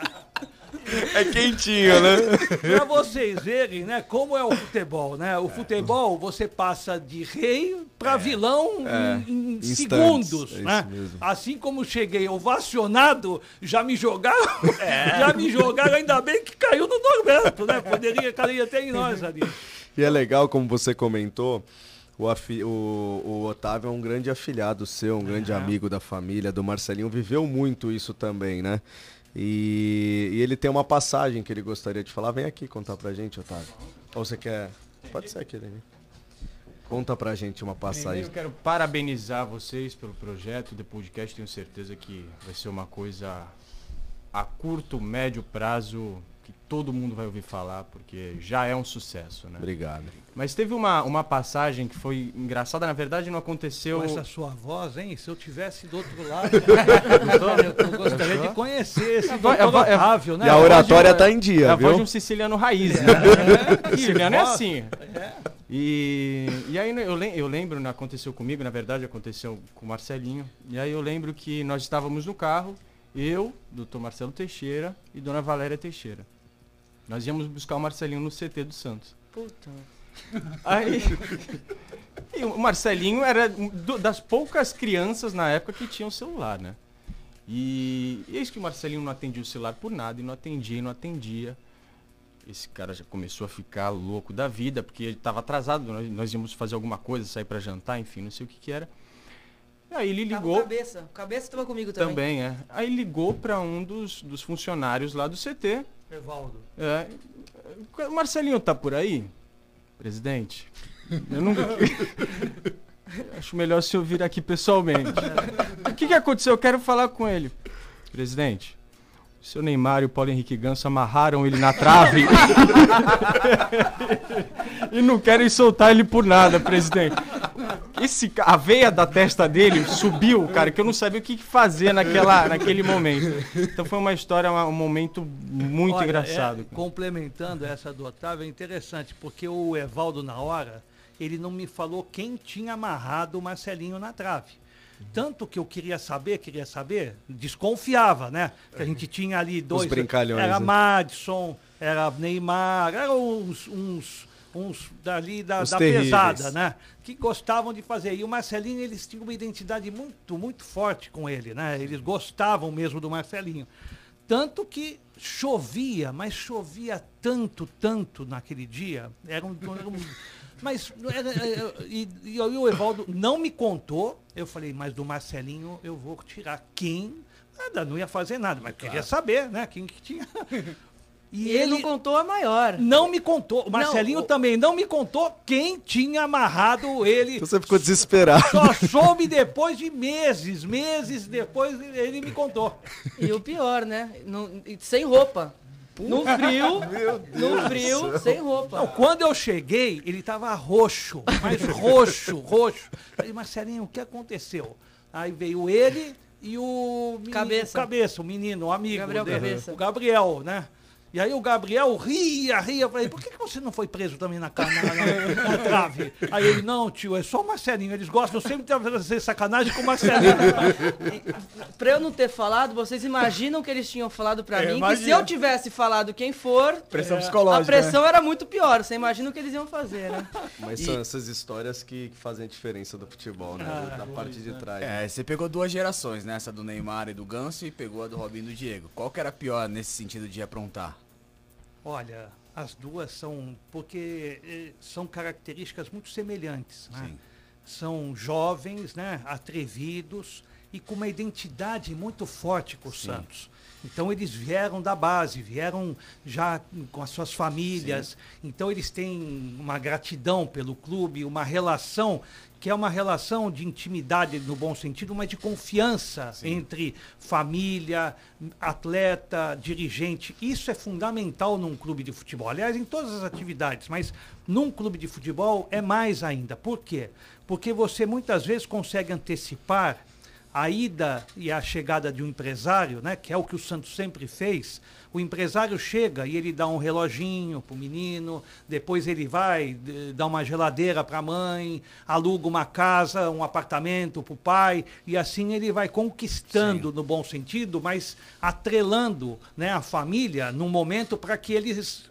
[1.15, 2.17] É quentinho, né?
[2.61, 5.39] Pra vocês verem, né, como é o futebol, né?
[5.39, 9.23] O futebol, você passa de rei para vilão É.
[9.31, 10.87] em, em segundos, é né?
[10.91, 11.19] mesmo.
[11.21, 15.19] Assim como cheguei ovacionado, já me jogaram, É.
[15.21, 17.81] já me jogaram, ainda bem que caiu no Norberto, né?
[17.81, 19.43] Poderia cair até em nós ali.
[19.97, 21.65] E é legal, como você comentou,
[22.19, 26.51] o, afi- o- o Otávio é um grande afilhado seu, um grande amigo da família,
[26.53, 28.81] do Marcelinho, viveu muito isso também, né?
[29.39, 32.31] E, e ele tem uma passagem que ele gostaria de falar.
[32.31, 33.69] Vem aqui contar pra gente, Otávio.
[34.15, 34.71] Ou você quer.
[35.13, 35.83] Pode ser aquele ali.
[36.89, 38.23] Conta pra gente uma passagem.
[38.23, 41.35] Primeiro, eu quero parabenizar vocês pelo projeto do podcast.
[41.35, 43.47] Tenho certeza que vai ser uma coisa
[44.33, 49.49] a curto, médio prazo que todo mundo vai ouvir falar, porque já é um sucesso,
[49.51, 49.59] né?
[49.59, 50.05] Obrigado.
[50.37, 54.01] Mas teve uma, uma passagem que foi engraçada, na verdade não aconteceu.
[54.01, 55.17] Com essa sua voz, hein?
[55.17, 56.51] Se eu tivesse do outro lado,
[57.79, 60.45] eu gostaria de conhecer esse vo- doutor a vo- é- Otávio, né?
[60.45, 62.03] E a oratória tá em dia, É a voz de viu?
[62.03, 63.13] um siciliano raiz, né?
[63.97, 64.51] Siciliano é voz.
[64.51, 64.85] assim.
[65.71, 69.87] E, e aí né, eu, lem- eu lembro, né, aconteceu comigo, na verdade aconteceu com
[69.87, 70.49] o Marcelinho.
[70.69, 72.75] E aí eu lembro que nós estávamos no carro,
[73.15, 76.27] eu, doutor Marcelo Teixeira e dona Valéria Teixeira.
[77.09, 79.15] Nós íamos buscar o Marcelinho no CT do Santos.
[79.33, 79.71] Puta.
[80.65, 81.03] Aí.
[82.35, 86.75] E o Marcelinho era do- das poucas crianças na época que tinham celular, né?
[87.49, 90.79] E, e eis que o Marcelinho não atendia o celular por nada, e não atendia,
[90.79, 91.57] e não atendia.
[92.49, 96.33] Esse cara já começou a ficar louco da vida, porque ele estava atrasado, nós, nós
[96.33, 98.89] íamos fazer alguma coisa, sair para jantar, enfim, não sei o que que era.
[99.91, 100.61] E aí ele Tava ligou.
[100.61, 101.01] cabeça.
[101.03, 102.09] O cabeça tava comigo também.
[102.09, 102.57] Também, é.
[102.69, 105.85] Aí ligou para um dos, dos funcionários lá do CT.
[106.11, 106.61] Evaldo.
[106.77, 107.07] É,
[108.07, 109.25] o Marcelinho tá por aí?
[109.99, 110.71] Presidente?
[111.31, 111.63] Eu nunca.
[113.39, 115.13] Acho melhor se eu vir aqui pessoalmente.
[115.89, 116.53] O que, que aconteceu?
[116.53, 117.51] Eu quero falar com ele.
[118.13, 118.77] Presidente,
[119.47, 122.27] seu Neymar e o Paulo Henrique Ganso amarraram ele na trave.
[124.91, 127.15] e não querem soltar ele por nada, presidente.
[128.01, 131.93] Esse, a veia da testa dele subiu, cara, que eu não sabia o que fazer
[131.93, 133.47] naquela, naquele momento.
[133.55, 136.63] Então foi uma história, um momento muito Olha, engraçado.
[136.63, 140.83] é, complementando essa do Otávio, é interessante, porque o Evaldo, na hora,
[141.21, 144.55] ele não me falou quem tinha amarrado o Marcelinho na trave.
[145.13, 148.53] Tanto que eu queria saber, queria saber, desconfiava, né?
[148.75, 149.89] Que a gente tinha ali dois.
[149.89, 150.67] brincalhões, Era né?
[150.67, 156.75] Madison, era Neymar, eram uns, uns, uns dali da, Os da pesada, né?
[157.03, 158.15] Que gostavam de fazer.
[158.15, 161.79] E o Marcelinho, eles tinham uma identidade muito, muito forte com ele, né?
[161.81, 163.67] Eles gostavam mesmo do Marcelinho.
[164.29, 169.11] Tanto que chovia, mas chovia tanto, tanto naquele dia.
[169.27, 169.57] Era um.
[169.79, 169.95] era um-
[170.63, 174.21] mas era- era- e, e aí o Evaldo não me contou.
[174.35, 177.25] Eu falei, mas do Marcelinho eu vou tirar quem.
[177.59, 179.67] Nada, não ia fazer nada, mas queria saber, né?
[179.67, 180.27] Quem que tinha.
[181.33, 182.79] E ele não contou a maior.
[182.79, 183.65] Não me contou.
[183.67, 187.37] O Marcelinho o- também não me contou quem tinha amarrado ele.
[187.37, 188.45] Então você ficou desesperado.
[188.49, 192.79] Só soube depois de meses, meses depois ele me contou.
[193.19, 194.13] E o pior, né?
[194.65, 195.53] E sem roupa.
[195.99, 196.81] No frio,
[197.35, 198.79] no frio, sem roupa.
[198.79, 202.91] Não, quando eu cheguei, ele tava roxo, mas roxo, roxo.
[203.17, 204.77] Falei, Marcelinho, o que aconteceu?
[205.13, 207.71] Aí veio ele e o menino- Cabeça.
[207.79, 209.73] o cabeça, o menino, o amigo Gabriel dele, Cabeça.
[209.73, 210.67] o Gabriel, né?
[211.17, 212.87] E aí o Gabriel ria, ria.
[212.91, 216.13] Falei, por que, que você não foi preso também na, na, na- na trave?
[216.31, 217.95] Aí ele, não, tio, é só o Marcelinho.
[217.95, 220.37] Eles gostam sempre de fazer sacanagem com o Marcelinho.
[221.79, 224.97] Pra eu não ter falado, vocês imaginam que eles tinham falado pra Eu mim que
[224.99, 227.65] se eu tivesse falado quem for, Pressão a psicológica.
[227.65, 228.85] pressão era muito pior.
[228.85, 230.27] Você imagina o que eles iam fazer, né?
[230.59, 233.65] Mas são essas histórias que, que fazem a diferença do futebol, né?
[233.97, 234.83] da parte de trás.
[234.85, 236.35] É, você pegou duas gerações, né?
[236.37, 238.91] Essa do Neymar e do Ganso e pegou a do Robinho e do Diego.
[238.95, 240.95] Qual que era pior nesse sentido de aprontar?
[241.87, 243.57] Olha, as duas são.
[243.71, 246.91] Porque eh, são características muito semelhantes.
[246.93, 247.07] Né?
[247.07, 247.19] Sim.
[247.65, 250.43] São jovens, né, atrevidos
[250.77, 253.49] e com uma identidade muito forte com o Santos.
[253.83, 256.61] Então eles vieram da base, vieram já
[256.93, 258.17] com as suas famílias.
[258.45, 262.21] Então eles têm uma gratidão pelo clube, uma relação
[262.59, 268.17] que é uma relação de intimidade no bom sentido, mas de confiança entre família,
[268.61, 270.35] atleta, dirigente.
[270.43, 272.49] Isso é fundamental num clube de futebol.
[272.49, 274.13] Aliás, em todas as atividades, mas
[274.47, 276.57] num clube de futebol é mais ainda.
[276.57, 277.11] Por quê?
[277.47, 280.05] Porque você muitas vezes consegue antecipar
[280.57, 283.95] a ida e a chegada de um empresário, né, que é o que o Santos
[283.95, 284.81] sempre fez,
[285.17, 289.77] o empresário chega e ele dá um reloginho para o menino, depois ele vai
[290.15, 295.17] dá uma geladeira para a mãe, aluga uma casa, um apartamento para o pai, e
[295.17, 301.37] assim ele vai conquistando no bom sentido, mas atrelando né, a família num momento para
[301.39, 302.05] que eles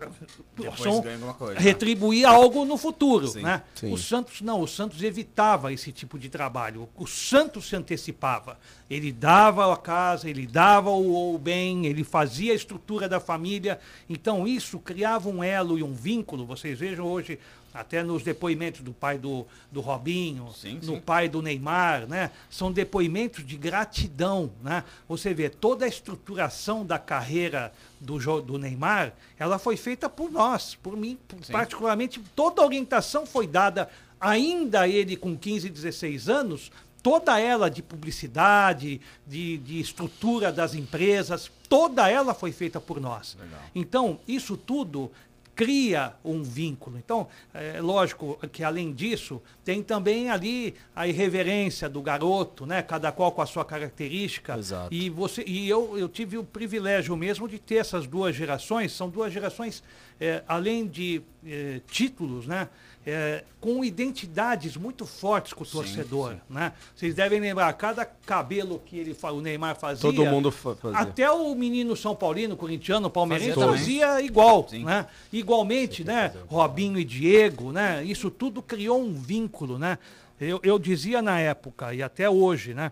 [0.55, 1.59] Depois possam coisa.
[1.59, 3.27] retribuir algo no futuro.
[3.27, 3.61] Sim, né?
[3.75, 3.93] sim.
[3.93, 6.89] O Santos não, o Santos evitava esse tipo de trabalho.
[6.95, 8.57] O Santos se antecipava.
[8.89, 13.79] Ele dava a casa, ele dava o, o bem, ele fazia a estrutura da família.
[14.09, 16.45] Então isso criava um elo e um vínculo.
[16.45, 17.37] Vocês vejam hoje,
[17.73, 20.99] até nos depoimentos do pai do, do Robinho, Sim, no sim.
[21.01, 22.31] pai do Neymar, né?
[22.49, 24.83] São depoimentos de gratidão, né?
[25.09, 30.75] Você vê toda a estruturação da carreira do, do Neymar, ela foi feita por nós,
[30.75, 33.89] por mim, por- particularmente, toda a orientação foi dada,
[34.21, 36.71] ainda ele com 15, 16 anos,
[37.05, 43.37] toda ela de publicidade, de, de estrutura das empresas, toda ela foi feita por nós.
[43.39, 43.59] Legal.
[43.75, 45.11] Então, isso tudo
[45.55, 46.97] cria um vínculo.
[46.97, 52.81] Então, é lógico que além disso, tem também ali a irreverência do garoto, né?
[52.81, 54.57] Cada qual com a sua característica.
[54.57, 54.91] Exato.
[54.91, 58.91] E você e eu, eu tive o privilégio mesmo de ter essas duas gerações.
[58.91, 59.83] São duas gerações,
[60.19, 62.67] é, além de é, títulos, né?
[63.07, 66.39] É, com identidades muito fortes com o torcedor, sim.
[66.49, 66.73] né?
[66.95, 70.01] Vocês devem lembrar cada cabelo que ele o Neymar fazia.
[70.01, 70.97] Todo mundo fa- fazia.
[70.97, 74.85] Até o menino São Paulino, corintiano, palmeirense, Fazia fazia igual, Sim.
[74.85, 75.05] né?
[75.31, 76.33] Igualmente, né?
[76.47, 78.03] Robinho e Diego, né?
[78.03, 79.99] Isso tudo criou um vínculo, né?
[80.41, 82.91] Eu, eu dizia na época e até hoje, né?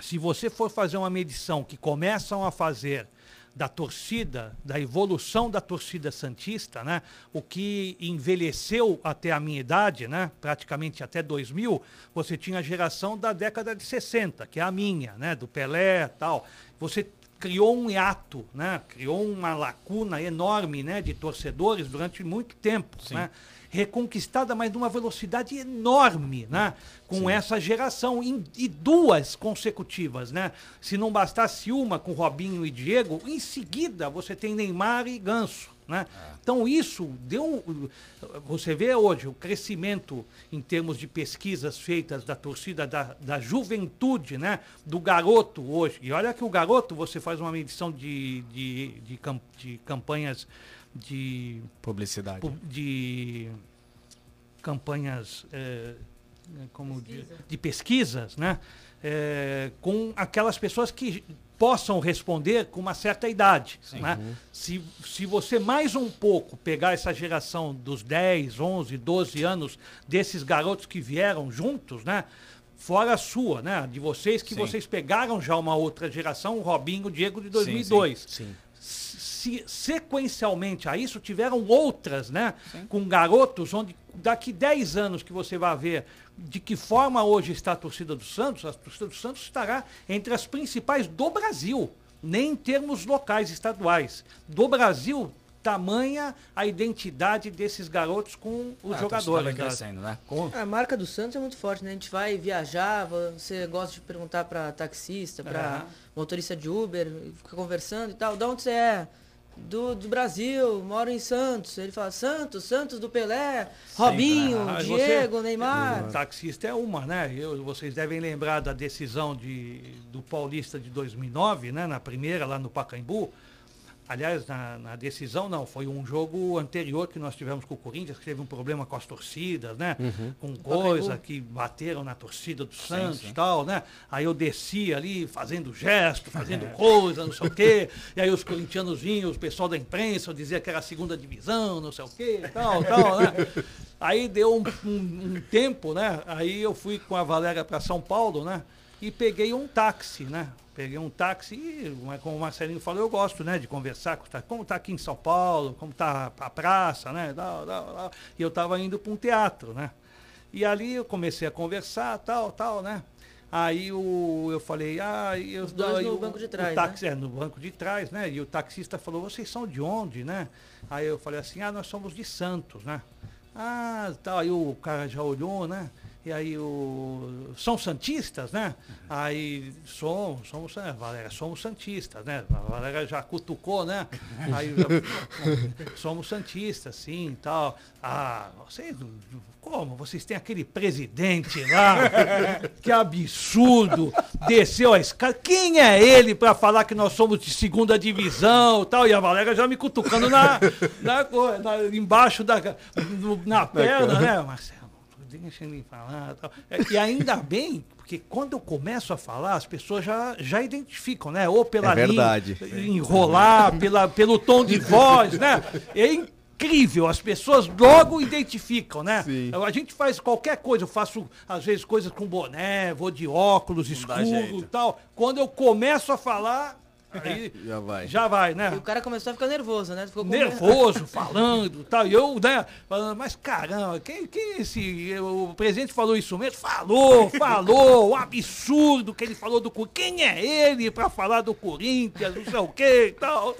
[0.00, 3.06] Se você for fazer uma medição que começam a fazer
[3.56, 7.00] da torcida, da evolução da torcida santista, né?
[7.32, 10.30] O que envelheceu até a minha idade, né?
[10.42, 11.80] Praticamente até 2000,
[12.14, 15.34] você tinha a geração da década de 60, que é a minha, né?
[15.34, 16.46] Do Pelé, tal.
[16.78, 17.06] Você
[17.38, 18.80] criou um hiato, né?
[18.88, 21.02] criou uma lacuna enorme né?
[21.02, 22.96] de torcedores durante muito tempo.
[23.10, 23.30] Né?
[23.68, 26.74] Reconquistada, mas numa velocidade enorme, né?
[27.06, 27.30] com Sim.
[27.30, 30.32] essa geração, e duas consecutivas.
[30.32, 30.52] Né?
[30.80, 35.75] Se não bastasse uma com Robinho e Diego, em seguida você tem Neymar e Ganso.
[35.88, 36.06] Né?
[36.14, 36.34] É.
[36.42, 37.90] Então isso deu.
[38.46, 44.36] Você vê hoje o crescimento em termos de pesquisas feitas da torcida da, da juventude,
[44.36, 44.60] né?
[44.84, 45.98] do garoto hoje.
[46.02, 49.20] E olha que o garoto, você faz uma medição de, de, de,
[49.58, 50.46] de campanhas
[50.94, 51.60] de.
[51.82, 52.48] Publicidade.
[52.64, 53.48] De
[54.62, 55.46] campanhas.
[55.52, 55.94] É,
[56.72, 57.34] como Pesquisa.
[57.34, 58.60] de, de, pesquisas, né?
[59.02, 61.22] É, com aquelas pessoas que
[61.58, 63.80] possam responder com uma certa idade.
[63.92, 64.18] Né?
[64.20, 64.34] Uhum.
[64.52, 70.42] Se, se você mais um pouco pegar essa geração dos 10, 11, 12 anos desses
[70.42, 72.24] garotos que vieram juntos, né?
[72.76, 73.88] fora a sua, né?
[73.90, 74.60] de vocês, que sim.
[74.60, 78.18] vocês pegaram já uma outra geração, o Robinho, o Diego de 2002.
[78.20, 78.56] Sim, sim.
[79.46, 82.54] Se, sequencialmente a isso, tiveram outras, né?
[82.88, 86.04] Com garotos onde daqui 10 anos que você vai ver
[86.36, 90.34] de que forma hoje está a torcida do Santos, a torcida do Santos estará entre
[90.34, 91.90] as principais do Brasil,
[92.22, 94.24] nem em termos locais, estaduais.
[94.48, 95.32] Do Brasil,
[95.62, 99.54] tamanha a identidade desses garotos com os ah, jogadores.
[99.54, 100.18] Crescendo, né?
[100.26, 100.50] Com...
[100.54, 101.90] A marca do Santos é muito forte, né?
[101.90, 105.92] A gente vai viajar, você gosta de perguntar para taxista, para é.
[106.14, 108.36] motorista de Uber, fica conversando e tal.
[108.36, 109.08] De onde você é?
[109.56, 111.76] Do, do Brasil, moro em Santos.
[111.78, 116.08] Ele fala, Santos, Santos do Pelé, Robinho, ah, Diego, você, Neymar.
[116.08, 117.34] O taxista é uma, né?
[117.36, 119.80] Eu, vocês devem lembrar da decisão de,
[120.12, 121.86] do Paulista de 2009, né?
[121.86, 123.32] Na primeira, lá no Pacaembu
[124.08, 128.18] Aliás, na, na, decisão não, foi um jogo anterior que nós tivemos com o Corinthians,
[128.18, 129.96] que teve um problema com as torcidas, né?
[129.98, 130.34] Uhum.
[130.40, 133.82] Com coisa que bateram na torcida do Santos e tal, né?
[134.10, 136.68] Aí eu desci ali fazendo gesto, fazendo é.
[136.68, 137.90] coisa, não sei o quê.
[138.16, 141.80] E aí os corintianos vinham, o pessoal da imprensa dizia que era a segunda divisão,
[141.80, 143.32] não sei o quê, tal, tal, né?
[144.00, 146.22] Aí deu um, um, um tempo, né?
[146.26, 148.62] Aí eu fui com a Valéria para São Paulo, né?
[149.00, 150.50] E peguei um táxi, né?
[150.76, 154.74] Peguei um táxi e, como o Marcelinho falou, eu gosto, né, de conversar, como está
[154.74, 157.34] aqui em São Paulo, como está a praça, né,
[158.38, 159.90] e eu estava indo para um teatro, né,
[160.52, 163.02] e ali eu comecei a conversar, tal, tal, né,
[163.50, 167.12] aí o, eu falei, ah, eu, Os dois no banco de trás, o táxi, né?
[167.12, 170.46] é, no banco de trás, né, e o taxista falou, vocês são de onde, né,
[170.90, 173.00] aí eu falei assim, ah, nós somos de Santos, né,
[173.54, 175.90] ah, tal, aí o cara já olhou, né,
[176.26, 177.52] e aí o.
[177.56, 178.74] São santistas, né?
[179.08, 182.42] Aí somos, somos, é, Valéria, somos santistas, né?
[182.52, 184.08] A Valéria já cutucou, né?
[184.52, 184.74] Aí
[185.94, 187.78] somos santistas, sim tal.
[188.02, 188.96] Ah, vocês.
[189.60, 189.94] Como?
[189.94, 191.96] Vocês têm aquele presidente lá?
[192.82, 194.12] que absurdo!
[194.48, 195.34] Desceu a escada.
[195.34, 199.06] Quem é ele para falar que nós somos de segunda divisão tal?
[199.06, 200.58] E a Valéria já me cutucando na,
[201.00, 201.22] na,
[201.60, 202.56] na embaixo da.
[203.44, 204.85] na perna, né, Marcelo?
[205.36, 206.34] Deixa ele falar.
[206.34, 206.50] Tal.
[206.70, 211.30] É, e ainda bem, porque quando eu começo a falar, as pessoas já, já identificam,
[211.30, 211.48] né?
[211.48, 212.56] Ou pela é verdade.
[212.60, 215.62] linha, enrolar, pela, pelo tom de voz, né?
[215.94, 216.12] É
[216.56, 219.22] incrível, as pessoas logo identificam, né?
[219.22, 219.50] Sim.
[219.52, 223.90] A gente faz qualquer coisa, eu faço às vezes coisas com boné, vou de óculos
[223.90, 225.00] escuros e tal.
[225.14, 226.80] Quando eu começo a falar,
[227.12, 228.06] Aí já vai.
[228.06, 228.72] Já vai, né?
[228.74, 230.06] E o cara começou a ficar nervoso, né?
[230.06, 232.06] Ficou nervoso, falando tal.
[232.06, 235.14] E eu, né, falando, mas caramba, quem, quem é esse.
[235.20, 236.58] O presidente falou isso mesmo?
[236.58, 242.34] Falou, falou, o absurdo que ele falou do Quem é ele para falar do Corinthians,
[242.34, 243.54] não sei o que e tal.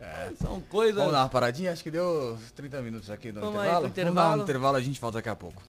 [0.00, 0.32] É.
[0.40, 0.96] São coisas.
[0.96, 1.72] Vamos dar uma paradinha?
[1.72, 3.84] Acho que deu 30 minutos aqui no Vamos intervalo.
[3.84, 4.14] Aí, intervalo.
[4.14, 5.62] Vamos dar um intervalo, a gente volta daqui a pouco.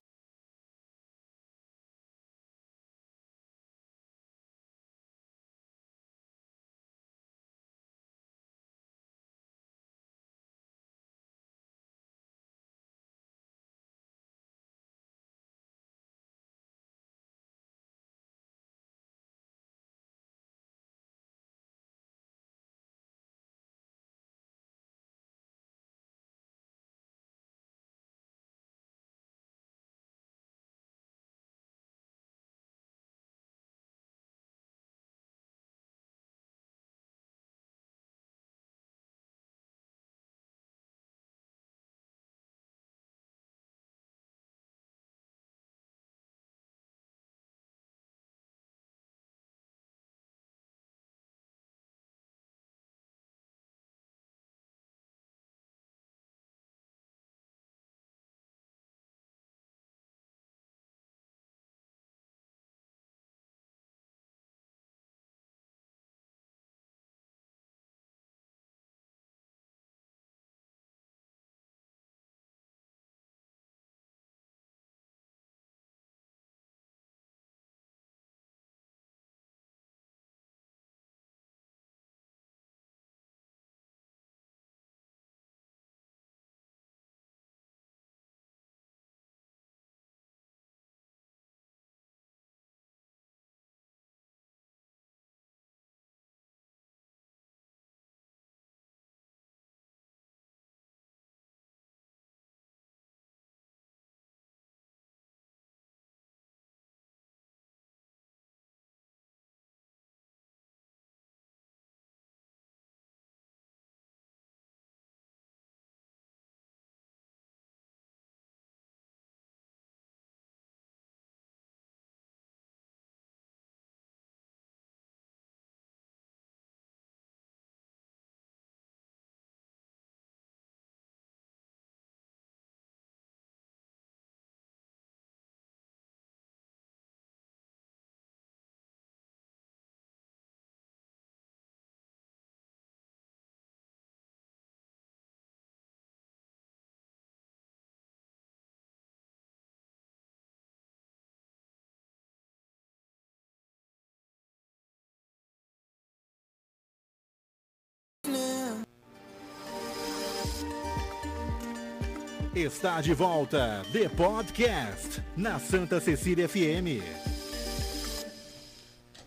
[162.56, 167.01] Está de volta The Podcast na Santa Cecília FM.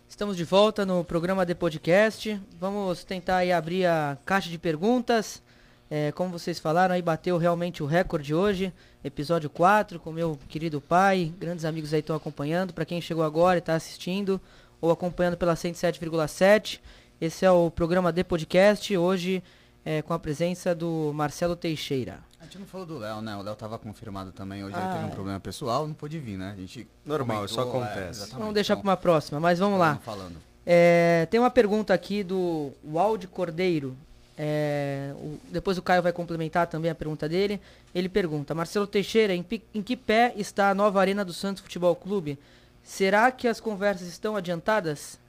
[0.07, 2.39] Estamos de volta no programa The Podcast.
[2.57, 5.43] Vamos tentar aí abrir a caixa de perguntas.
[5.91, 8.71] É, como vocês falaram, aí bateu realmente o recorde hoje,
[9.03, 11.33] episódio 4, com meu querido pai.
[11.37, 12.73] Grandes amigos aí estão acompanhando.
[12.73, 14.39] Para quem chegou agora e está assistindo
[14.79, 16.79] ou acompanhando pela 107,7,
[17.19, 18.95] esse é o programa The Podcast.
[18.95, 19.43] Hoje
[19.83, 22.26] é, com a presença do Marcelo Teixeira.
[22.47, 23.35] A gente não falou do Léo, né?
[23.35, 24.63] O Léo tava confirmado também.
[24.63, 25.11] Hoje ele Ah, teve um é.
[25.11, 26.53] problema pessoal, não pôde vir, né?
[26.53, 28.09] A gente Normal, isso comentou, acontece.
[28.21, 28.39] exatamente.
[28.39, 29.97] Vamos deixar Então, para uma próxima, mas vamos lá.
[29.97, 30.37] Falando.
[30.65, 33.97] É, tem uma pergunta aqui do Walde Cordeiro.
[34.37, 37.59] É, o- depois o Caio vai complementar também a pergunta dele.
[37.93, 41.95] Ele pergunta: Marcelo Teixeira, em, em que pé está a nova Arena do Santos Futebol
[41.97, 42.39] Clube?
[42.81, 45.19] Será que as conversas estão adiantadas?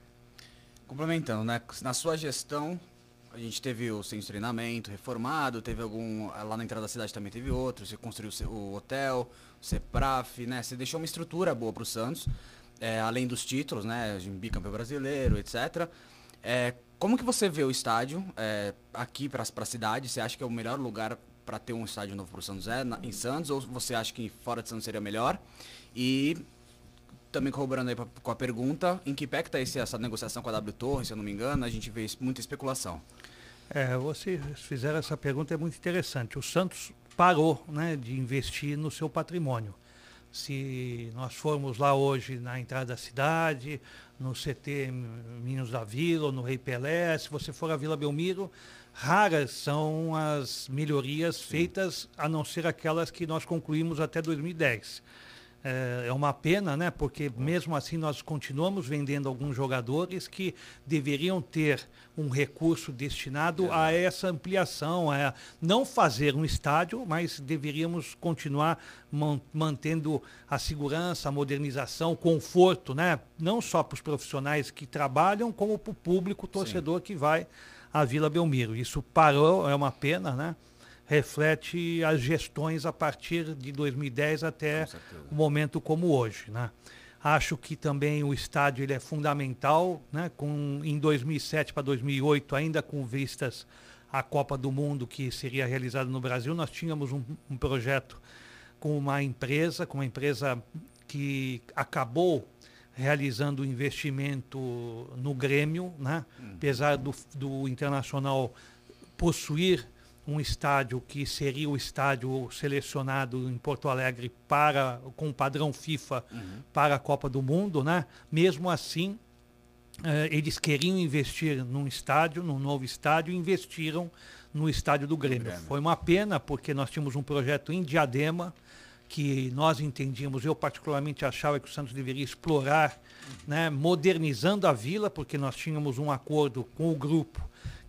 [0.87, 1.61] Complementando, né?
[1.83, 2.79] Na sua gestão,
[3.39, 6.27] a gente teve o centro de treinamento reformado, teve algum.
[6.29, 9.31] Lá na entrada da cidade também teve outro, você construiu o hotel,
[9.61, 10.63] o CEPRAF, né?
[10.63, 12.27] Você deixou uma estrutura boa para o Santos,
[12.81, 14.19] é, além dos títulos, né?
[14.19, 15.89] De bicampeão brasileiro, etc.
[16.43, 20.09] É, como que você vê o estádio é, aqui para a cidade?
[20.09, 21.17] Você acha que é o melhor lugar
[21.47, 23.51] para ter um estádio novo para o Santos é na- em Santos?
[23.51, 25.41] Ou você acha que fora de Santos seria melhor?
[25.95, 26.37] E
[27.31, 30.43] também corroborando aí pra- com a pergunta, em que pé que tá esse, essa negociação
[30.43, 33.01] com a W Torre, se eu não me engano, a gente vê muita especulação.
[33.71, 36.39] É, vocês fizeram essa pergunta, é muito interessante.
[36.39, 39.75] O Santos parou né, de investir no seu patrimônio.
[40.33, 43.81] Se nós formos lá hoje na entrada da cidade,
[44.19, 44.91] no CT
[45.43, 48.51] Minos da Vila, ou no Rei Pelé, se você for à Vila Belmiro,
[48.93, 55.03] raras são as melhorias feitas, a não ser aquelas que nós concluímos até 2010.
[55.65, 56.89] É, é uma pena, né?
[56.89, 60.55] Porque mesmo assim nós continuamos vendendo alguns jogadores que
[60.87, 61.81] deveriam ter
[62.17, 68.79] um recurso destinado a essa ampliação, a não fazer um estádio, mas deveríamos continuar
[69.11, 73.19] man- mantendo a segurança, a modernização, o conforto, né?
[73.37, 77.49] Não só para os profissionais que trabalham, como para o público torcedor que vai
[77.93, 78.77] à Vila Belmiro.
[78.77, 80.55] Isso parou, é uma pena, né?
[81.09, 84.87] Reflete as gestões a partir de 2010 até
[85.33, 86.71] o momento como hoje, né?
[87.25, 90.31] Acho que também o estádio ele é fundamental, né?
[90.37, 93.67] Com em 2007 para 2008 ainda com vistas
[94.13, 98.21] à Copa do Mundo que seria realizada no Brasil, nós tínhamos um, um projeto
[98.79, 100.63] com uma empresa, com uma empresa
[101.09, 102.47] que acabou
[102.93, 104.59] realizando o investimento
[105.17, 106.23] no Grêmio, né?
[106.55, 108.53] Apesar do, do Internacional
[109.17, 109.89] possuir
[110.29, 116.23] um estádio que seria o estádio selecionado em Porto Alegre para com o padrão FIFA
[116.71, 118.05] para a Copa do Mundo, né?
[118.31, 119.19] Mesmo assim,
[120.05, 124.11] eh, eles queriam investir num estádio, num novo estádio, e investiram
[124.53, 125.45] no estádio do Grêmio.
[125.45, 125.63] Grêmio.
[125.63, 128.55] Foi uma pena porque nós tínhamos um projeto em Diadema
[129.09, 133.01] que nós entendíamos, eu particularmente achava que o Santos deveria explorar,
[133.47, 137.41] né, modernizando a vila, porque nós tínhamos um acordo com o grupo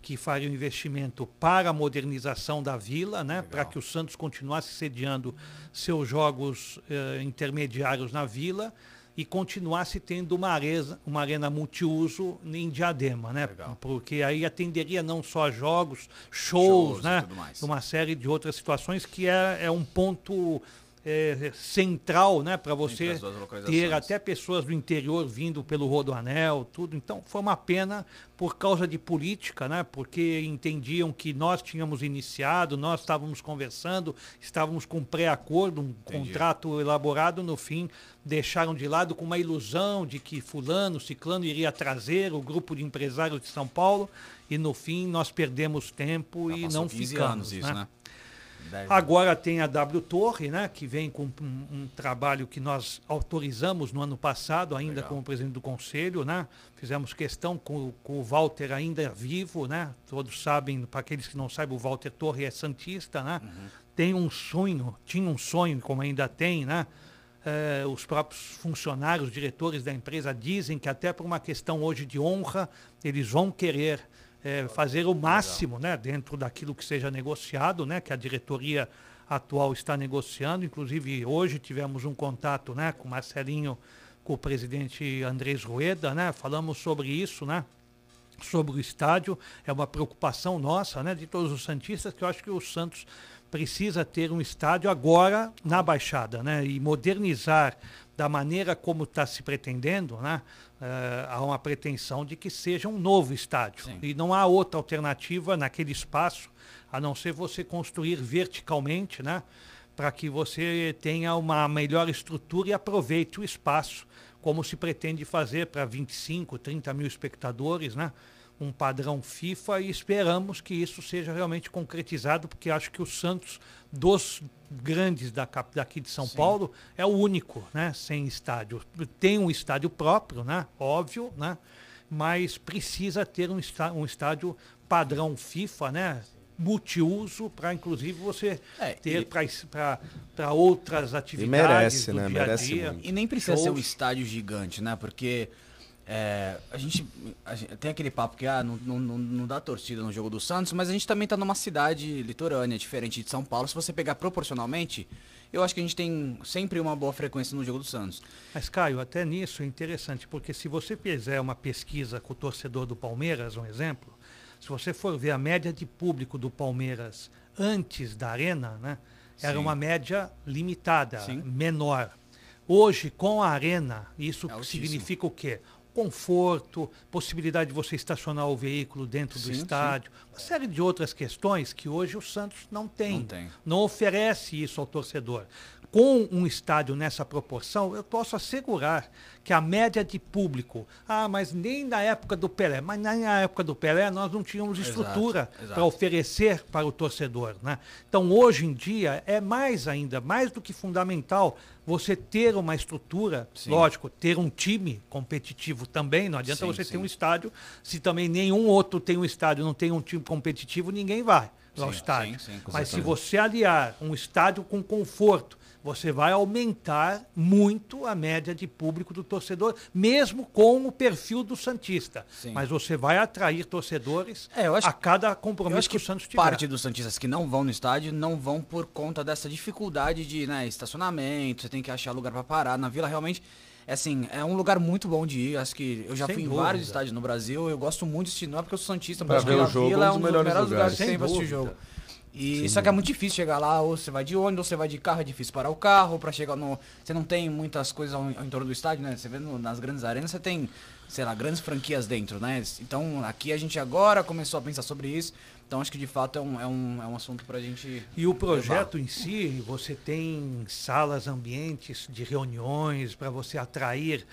[0.02, 4.72] que faria um investimento para a modernização da vila, né, para que o Santos continuasse
[4.72, 5.34] sediando
[5.72, 8.72] seus jogos eh, intermediários na vila
[9.16, 13.46] e continuasse tendo uma arena, uma arena multiuso em Diadema, né?
[13.46, 13.76] Legal.
[13.80, 17.26] Porque aí atenderia não só jogos, Shows shows, né?
[17.60, 20.62] Uma série de outras situações que é, é um ponto
[21.04, 22.56] é, central, né?
[22.56, 23.18] Para você
[23.66, 26.96] ter até pessoas do interior vindo pelo Rodoanel, tudo.
[26.96, 28.04] Então foi uma pena
[28.36, 29.82] por causa de política, né?
[29.82, 36.28] Porque entendiam que nós tínhamos iniciado, nós estávamos conversando, estávamos com um pré-acordo, um Entendi.
[36.28, 37.88] contrato elaborado, no fim
[38.24, 42.84] deixaram de lado com uma ilusão de que fulano, ciclano iria trazer o grupo de
[42.84, 44.10] empresários de São Paulo
[44.48, 47.32] e no fim nós perdemos tempo Já e não 15 ficamos.
[47.32, 47.88] anos isso, né?
[48.70, 53.00] Deve- Agora tem a W Torre, né, que vem com um, um trabalho que nós
[53.08, 55.08] autorizamos no ano passado, ainda Legal.
[55.08, 56.46] como presidente do conselho, né?
[56.76, 59.94] Fizemos questão com, com o Walter ainda vivo, né?
[60.08, 63.40] Todos sabem, para aqueles que não sabem, o Walter Torre é santista, né?
[63.94, 66.86] Tem um sonho, tinha um sonho, como ainda tem, né?
[67.44, 72.18] Eh, os próprios funcionários, diretores da empresa dizem que até por uma questão hoje de
[72.18, 72.68] honra,
[73.02, 74.00] eles vão querer
[74.44, 78.88] eh, fazer o máximo, né, dentro daquilo que seja negociado, né, que a diretoria
[79.28, 80.64] atual está negociando.
[80.64, 83.78] Inclusive hoje tivemos um contato, né, com Marcelinho,
[84.24, 87.64] com o presidente Andrés Rueda, né, falamos sobre isso, né,
[88.42, 89.38] sobre o estádio.
[89.66, 93.06] É uma preocupação nossa, né, de todos os santistas, que eu acho que o Santos
[93.50, 97.76] precisa ter um estádio agora na Baixada, né, e modernizar
[98.16, 100.42] da maneira como está se pretendendo, né,
[100.80, 103.84] eh, há uma pretensão de que seja um novo estádio.
[103.84, 103.98] Sim.
[104.02, 106.50] E não há outra alternativa naquele espaço,
[106.90, 109.42] a não ser você construir verticalmente, né,
[109.94, 114.06] para que você tenha uma melhor estrutura e aproveite o espaço,
[114.40, 118.10] como se pretende fazer para 25, 30 mil espectadores, né?
[118.60, 123.58] um padrão FIFA e esperamos que isso seja realmente concretizado, porque acho que o Santos,
[123.92, 126.36] dos grandes da, daqui de São Sim.
[126.36, 128.80] Paulo, é o único, né, sem estádio.
[129.18, 131.58] Tem um estádio próprio, né, óbvio, né,
[132.08, 133.60] mas precisa ter um,
[133.94, 134.56] um estádio
[134.88, 136.22] padrão FIFA, né,
[136.60, 142.28] multiuso para inclusive você é, ter para outras atividades e merece, né?
[142.28, 142.96] Dia merece dia.
[143.02, 143.64] E nem precisa Shows.
[143.64, 144.94] ser um estádio gigante, né?
[144.94, 145.48] Porque
[146.12, 147.06] é, a, gente,
[147.44, 150.40] a, gente, tem aquele papo que ah, não, não, não dá torcida no jogo do
[150.40, 153.68] Santos, mas a gente também está numa cidade litorânea, diferente de São Paulo.
[153.68, 155.06] Se você pegar proporcionalmente,
[155.52, 158.20] eu acho que a gente tem sempre uma boa frequência no jogo do Santos.
[158.52, 162.86] Mas, Caio, até nisso é interessante, porque se você fizer uma pesquisa com o torcedor
[162.86, 164.12] do Palmeiras, um exemplo,
[164.60, 168.98] se você for ver a média de público do Palmeiras antes da arena, né,
[169.40, 169.60] era Sim.
[169.60, 171.40] uma média limitada, Sim.
[171.44, 172.10] menor.
[172.66, 175.60] Hoje, com a arena, isso é significa o quê?
[175.94, 180.26] Conforto, possibilidade de você estacionar o veículo dentro do sim, estádio, sim.
[180.32, 183.18] uma série de outras questões que hoje o Santos não tem.
[183.18, 183.50] Não, tem.
[183.64, 185.46] não oferece isso ao torcedor.
[185.92, 189.10] Com um estádio nessa proporção, eu posso assegurar
[189.42, 193.40] que a média de público, ah, mas nem na época do Pelé, mas nem na
[193.40, 197.56] época do Pelé nós não tínhamos estrutura para oferecer para o torcedor.
[197.60, 197.78] Né?
[198.08, 203.48] Então, hoje em dia, é mais ainda, mais do que fundamental, você ter uma estrutura,
[203.52, 203.70] sim.
[203.70, 206.92] lógico, ter um time competitivo também, não adianta sim, você sim.
[206.92, 210.92] ter um estádio, se também nenhum outro tem um estádio, não tem um time competitivo,
[210.92, 212.38] ninguém vai ao estádio.
[212.72, 218.66] Mas se você aliar um estádio com conforto, você vai aumentar muito a média de
[218.66, 222.26] público do torcedor, mesmo com o perfil do Santista.
[222.30, 222.52] Sim.
[222.52, 226.42] Mas você vai atrair torcedores é, acho, a cada compromisso que, que, o Santos tiver.
[226.42, 230.46] Parte dos Santistas que não vão no estádio não vão por conta dessa dificuldade de
[230.46, 232.78] né, estacionamento, você tem que achar lugar para parar.
[232.78, 233.42] Na Vila, realmente,
[233.86, 235.56] é assim, é um lugar muito bom de ir.
[235.56, 236.60] Acho que eu já Sem fui dúvida.
[236.60, 237.68] em vários estádios no Brasil.
[237.68, 239.88] Eu gosto muito de assistir, não é porque eu sou Santista, mas ver o jogo,
[239.88, 241.72] Vila é um dos melhores, melhores lugares, lugares que tem para assistir jogo.
[242.32, 242.68] E Sim.
[242.68, 244.86] só que é muito difícil chegar lá, ou você vai de ônibus, ou você vai
[244.86, 246.78] de carro, é difícil parar o carro, para chegar no.
[247.04, 249.16] Você não tem muitas coisas ao, ao entorno do estádio, né?
[249.16, 250.68] Você vê no, nas grandes arenas, você tem,
[251.08, 252.62] sei lá, grandes franquias dentro, né?
[252.80, 255.32] Então aqui a gente agora começou a pensar sobre isso.
[255.70, 258.02] Então acho que de fato é um, é um, é um assunto para a gente.
[258.16, 259.04] E o projeto levar.
[259.04, 264.26] em si, você tem salas, ambientes de reuniões para você atrair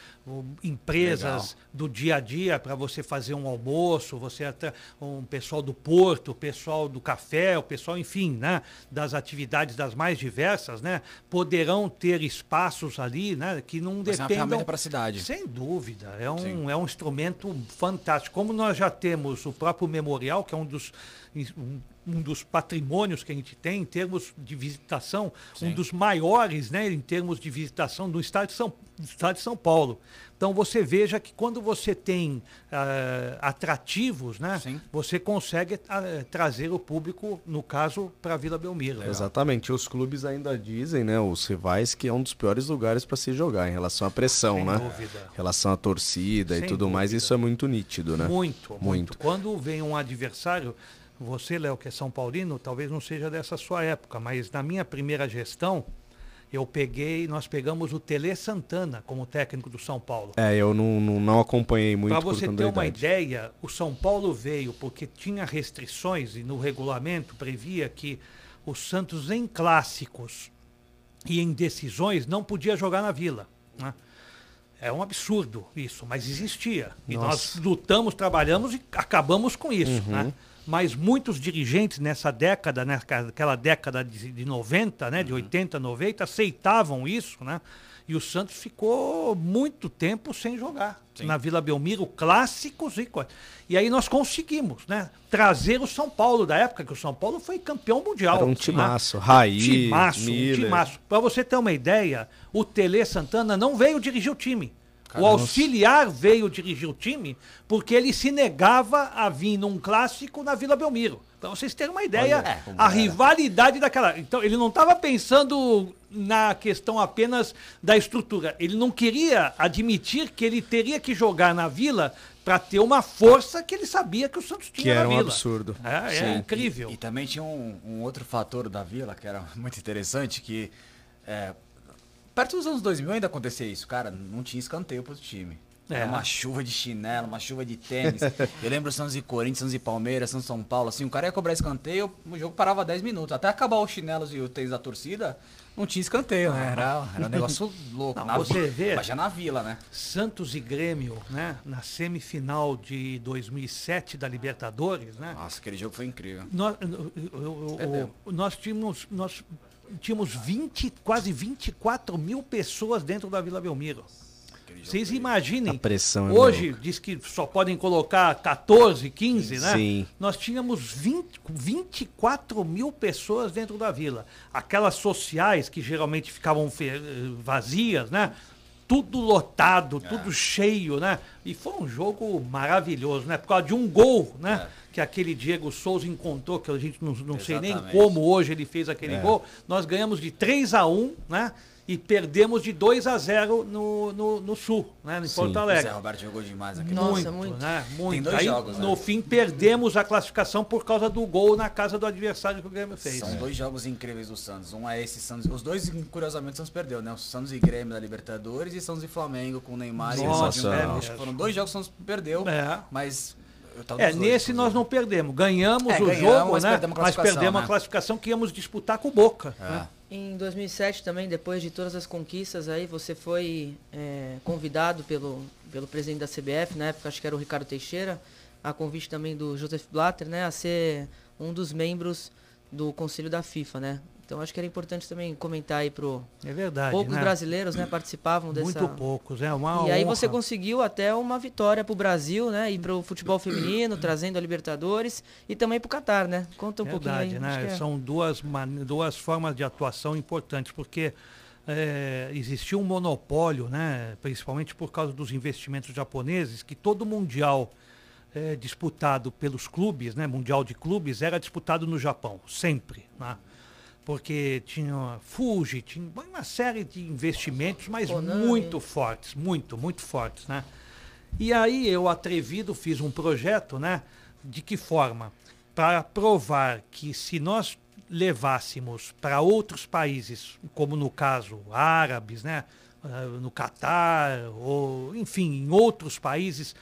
[0.64, 1.68] empresas Legal.
[1.72, 4.52] do dia a dia para você fazer um almoço, você
[5.00, 9.94] um pessoal do porto, o pessoal do café, o pessoal, enfim, né, das atividades das
[9.94, 15.22] mais diversas, né, poderão ter espaços ali, né, que não Vai dependam para a cidade.
[15.22, 18.34] Sem dúvida, é um, é um instrumento fantástico.
[18.34, 20.92] Como nós já temos o próprio memorial, que é um dos
[21.36, 25.68] um, um dos patrimônios que a gente tem em termos de visitação, Sim.
[25.68, 29.42] um dos maiores né, em termos de visitação do estado de São, do estado de
[29.42, 30.00] São Paulo.
[30.38, 36.78] Então você veja que quando você tem uh, atrativos, né, você consegue uh, trazer o
[36.78, 39.02] público, no caso, para a Vila Belmiro.
[39.02, 39.72] É, exatamente.
[39.72, 43.34] Os clubes ainda dizem, né, os rivais, que é um dos piores lugares para se
[43.34, 44.78] jogar em relação à pressão, Sem né?
[44.78, 45.30] Dúvida.
[45.34, 46.98] Em relação à torcida Sem e tudo dúvida.
[46.98, 48.28] mais, isso é muito nítido, né?
[48.28, 48.84] Muito, muito.
[48.84, 49.18] muito.
[49.18, 50.76] Quando vem um adversário,
[51.20, 54.86] você, Léo, que é São Paulino, talvez não seja dessa sua época, mas na minha
[54.86, 55.84] primeira gestão,
[56.54, 60.32] eu peguei, nós pegamos o Tele Santana como técnico do São Paulo.
[60.38, 62.12] É, eu não, não, não acompanhei muito.
[62.12, 67.36] Para você ter uma ideia, o São Paulo veio porque tinha restrições e no regulamento
[67.36, 68.20] previa que
[68.66, 70.52] o Santos em clássicos
[71.26, 73.48] e em decisões não podia jogar na Vila.
[73.78, 73.94] Né?
[74.80, 76.92] É um absurdo isso, mas existia.
[77.08, 77.28] E Nossa.
[77.28, 80.04] nós lutamos, trabalhamos e acabamos com isso.
[80.06, 80.12] Uhum.
[80.12, 80.34] Né?
[80.68, 85.84] Mas muitos dirigentes nessa década, naquela década de, de 90, né, de 80, uhum.
[85.84, 87.62] 90, aceitavam isso, né?
[88.08, 91.02] E o Santos ficou muito tempo sem jogar.
[91.14, 91.26] Sim.
[91.26, 93.10] Na Vila Belmiro, clássicos e
[93.68, 95.10] E aí nós conseguimos, né?
[95.30, 98.38] Trazer o São Paulo da época, que o São Paulo foi campeão mundial.
[98.38, 99.24] Era um timaço, né?
[99.26, 100.60] Raí, timaço, Miller.
[100.60, 101.00] um timaço.
[101.10, 104.74] Para você ter uma ideia, o Tele Santana não veio dirigir o time.
[105.16, 107.38] O auxiliar veio dirigir o time
[107.68, 111.22] porque ele se negava a vir num clássico na Vila Belmiro.
[111.40, 114.18] Para vocês terem uma ideia, é, a rivalidade daquela.
[114.18, 118.56] Então, ele não estava pensando na questão apenas da estrutura.
[118.60, 123.62] Ele não queria admitir que ele teria que jogar na Vila para ter uma força
[123.62, 125.22] que ele sabia que o Santos tinha que era um Vila.
[125.22, 125.76] absurdo.
[125.84, 126.90] É, é incrível.
[126.90, 130.72] E, e, também tinha um, um, outro fator da Vila que era muito interessante, que
[131.28, 131.54] é,
[132.38, 135.58] Perto dos anos 2000 ainda acontecia isso, cara, não tinha escanteio pro time.
[135.90, 136.06] Era É.
[136.06, 138.22] uma chuva de chinelo, uma chuva de tênis.
[138.62, 140.90] Eu lembro Santos e Corinthians, Santos e Palmeiras, Santos e São Paulo.
[140.90, 143.32] Assim, o cara ia cobrar escanteio, o jogo parava 10 minutos.
[143.32, 145.36] Até acabar os chinelos e o tênis da torcida,
[145.76, 146.74] não tinha escanteio, né?
[146.74, 148.20] Era, era um negócio louco.
[148.20, 149.80] Não, na você vê- Mas já na vila, né?
[149.92, 151.58] Santos e Grêmio, né?
[151.66, 155.34] Na semifinal de 2007 da Libertadores, né?
[155.40, 156.44] Nossa, aquele jogo foi incrível.
[156.52, 157.32] Nós, eu- eu-
[157.70, 158.12] eu- Perdeu.
[158.28, 159.42] nós tínhamos, nós
[160.00, 164.04] tínhamos 20, quase 24 mil pessoas dentro da Vila Belmiro.
[164.84, 165.74] Vocês imaginem.
[165.74, 169.74] A pressão é Hoje diz que só podem colocar 14, 15, né?
[169.74, 170.08] Sim.
[170.20, 174.26] Nós tínhamos 20, 24 mil pessoas dentro da vila.
[174.54, 177.00] Aquelas sociais que geralmente ficavam eh,
[177.40, 178.34] vazias, né?
[178.88, 180.08] Tudo lotado, É.
[180.08, 181.20] tudo cheio, né?
[181.46, 183.38] E foi um jogo maravilhoso, né?
[183.38, 184.68] Por causa de um gol, né?
[184.68, 184.88] É.
[184.94, 188.66] Que aquele Diego Souza encontrou, que a gente não, não sei nem como hoje ele
[188.66, 189.20] fez aquele É.
[189.20, 189.44] gol.
[189.68, 191.52] Nós ganhamos de 3 a 1 né?
[191.88, 195.22] E perdemos de 2 a 0 no, no, no Sul, né?
[195.24, 195.36] Em Sim.
[195.36, 195.90] Porto O Zé Alegre.
[195.92, 197.38] Roberto jogou demais naquele Nossa, jogo.
[197.38, 197.62] muito, muito.
[197.64, 197.86] né?
[197.96, 198.24] Muito.
[198.26, 198.86] dois Aí, jogos, né?
[198.86, 202.70] no fim, perdemos a classificação por causa do gol na casa do adversário que o
[202.70, 203.20] Grêmio fez.
[203.20, 204.74] São dois jogos incríveis do Santos.
[204.74, 205.50] Um é esse Santos.
[205.50, 207.14] Os dois, curiosamente, o Santos perdeu, né?
[207.14, 210.26] O Santos e Grêmio da Libertadores e Santos e Flamengo com o Neymar e o
[210.26, 210.94] Nossa, é Gaúcho.
[211.08, 211.18] mesmo.
[211.18, 212.80] Foram dois jogos que o Santos perdeu, É.
[212.92, 213.38] mas.
[213.98, 215.34] É, dois, nesse nós não perdemos.
[215.34, 216.70] Ganhamos É, o ganhamos, jogo, mas né?
[216.72, 217.64] perdemos a mas perdemos né?
[217.64, 219.56] a classificação que íamos disputar com o Boca.
[219.58, 219.64] É.
[219.64, 219.88] né?
[220.10, 225.86] Em 2007 também, depois de todas as conquistas aí, você foi é, convidado pelo, pelo
[225.86, 228.22] presidente da CBF, na época acho que era o Ricardo Teixeira,
[228.64, 232.32] a convite também do Joseph Blatter, né, a ser um dos membros
[232.72, 234.02] do conselho da FIFA, né?
[234.28, 236.92] Então acho que era importante também comentar aí pro É verdade.
[236.92, 237.22] poucos né?
[237.22, 240.16] brasileiros, né, participavam dessa Muito poucos, é uma E aí honra.
[240.16, 245.24] você conseguiu até uma vitória pro Brasil, né, e pro futebol feminino, trazendo a Libertadores
[245.48, 246.46] e também pro Catar, né?
[246.58, 247.40] Conta um pouquinho Verdade, aí.
[247.40, 247.68] né?
[247.68, 251.14] é- São duas, mane- duas formas de atuação importantes, porque
[251.66, 254.18] é, existiu um monopólio, né?
[254.22, 257.72] principalmente por causa dos investimentos japoneses, que todo mundial
[258.36, 260.28] é, disputado pelos clubes, né?
[260.28, 263.06] mundial de clubes, era disputado no Japão, sempre.
[263.20, 263.38] Né?
[264.08, 270.48] Porque tinha Fuji, tinha uma série de investimentos, mas muito fortes, muito, muito fortes.
[270.48, 270.64] Né?
[271.38, 274.02] E aí eu, atrevido, fiz um projeto, né?
[274.42, 275.34] De que forma?
[275.76, 277.78] Para provar que se nós
[278.10, 282.64] levássemos para outros países, como no caso árabes, né?
[283.04, 286.74] ah, No Catar, ou enfim, em outros países,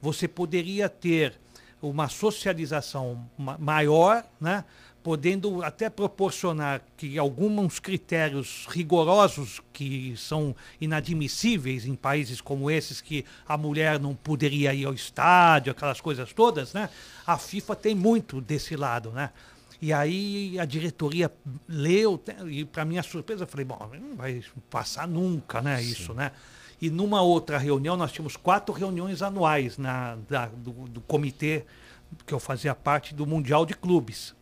[0.00, 1.34] você poderia ter
[1.80, 4.64] uma socialização ma- maior, né?
[5.02, 13.24] Podendo até proporcionar que alguns critérios rigorosos que são inadmissíveis em países como esses que
[13.46, 16.88] a mulher não poderia ir ao estádio, aquelas coisas todas, né?
[17.26, 19.30] A FIFA tem muito desse lado, né?
[19.80, 21.30] E aí a diretoria
[21.68, 24.40] leu te- e para minha surpresa eu falei, bom, não vai
[24.70, 26.30] passar nunca, né, isso, né?
[26.80, 31.64] E numa outra reunião nós tínhamos quatro reuniões anuais na da- do, do comitê
[32.26, 34.34] que eu fazia parte do Mundial de Clubes.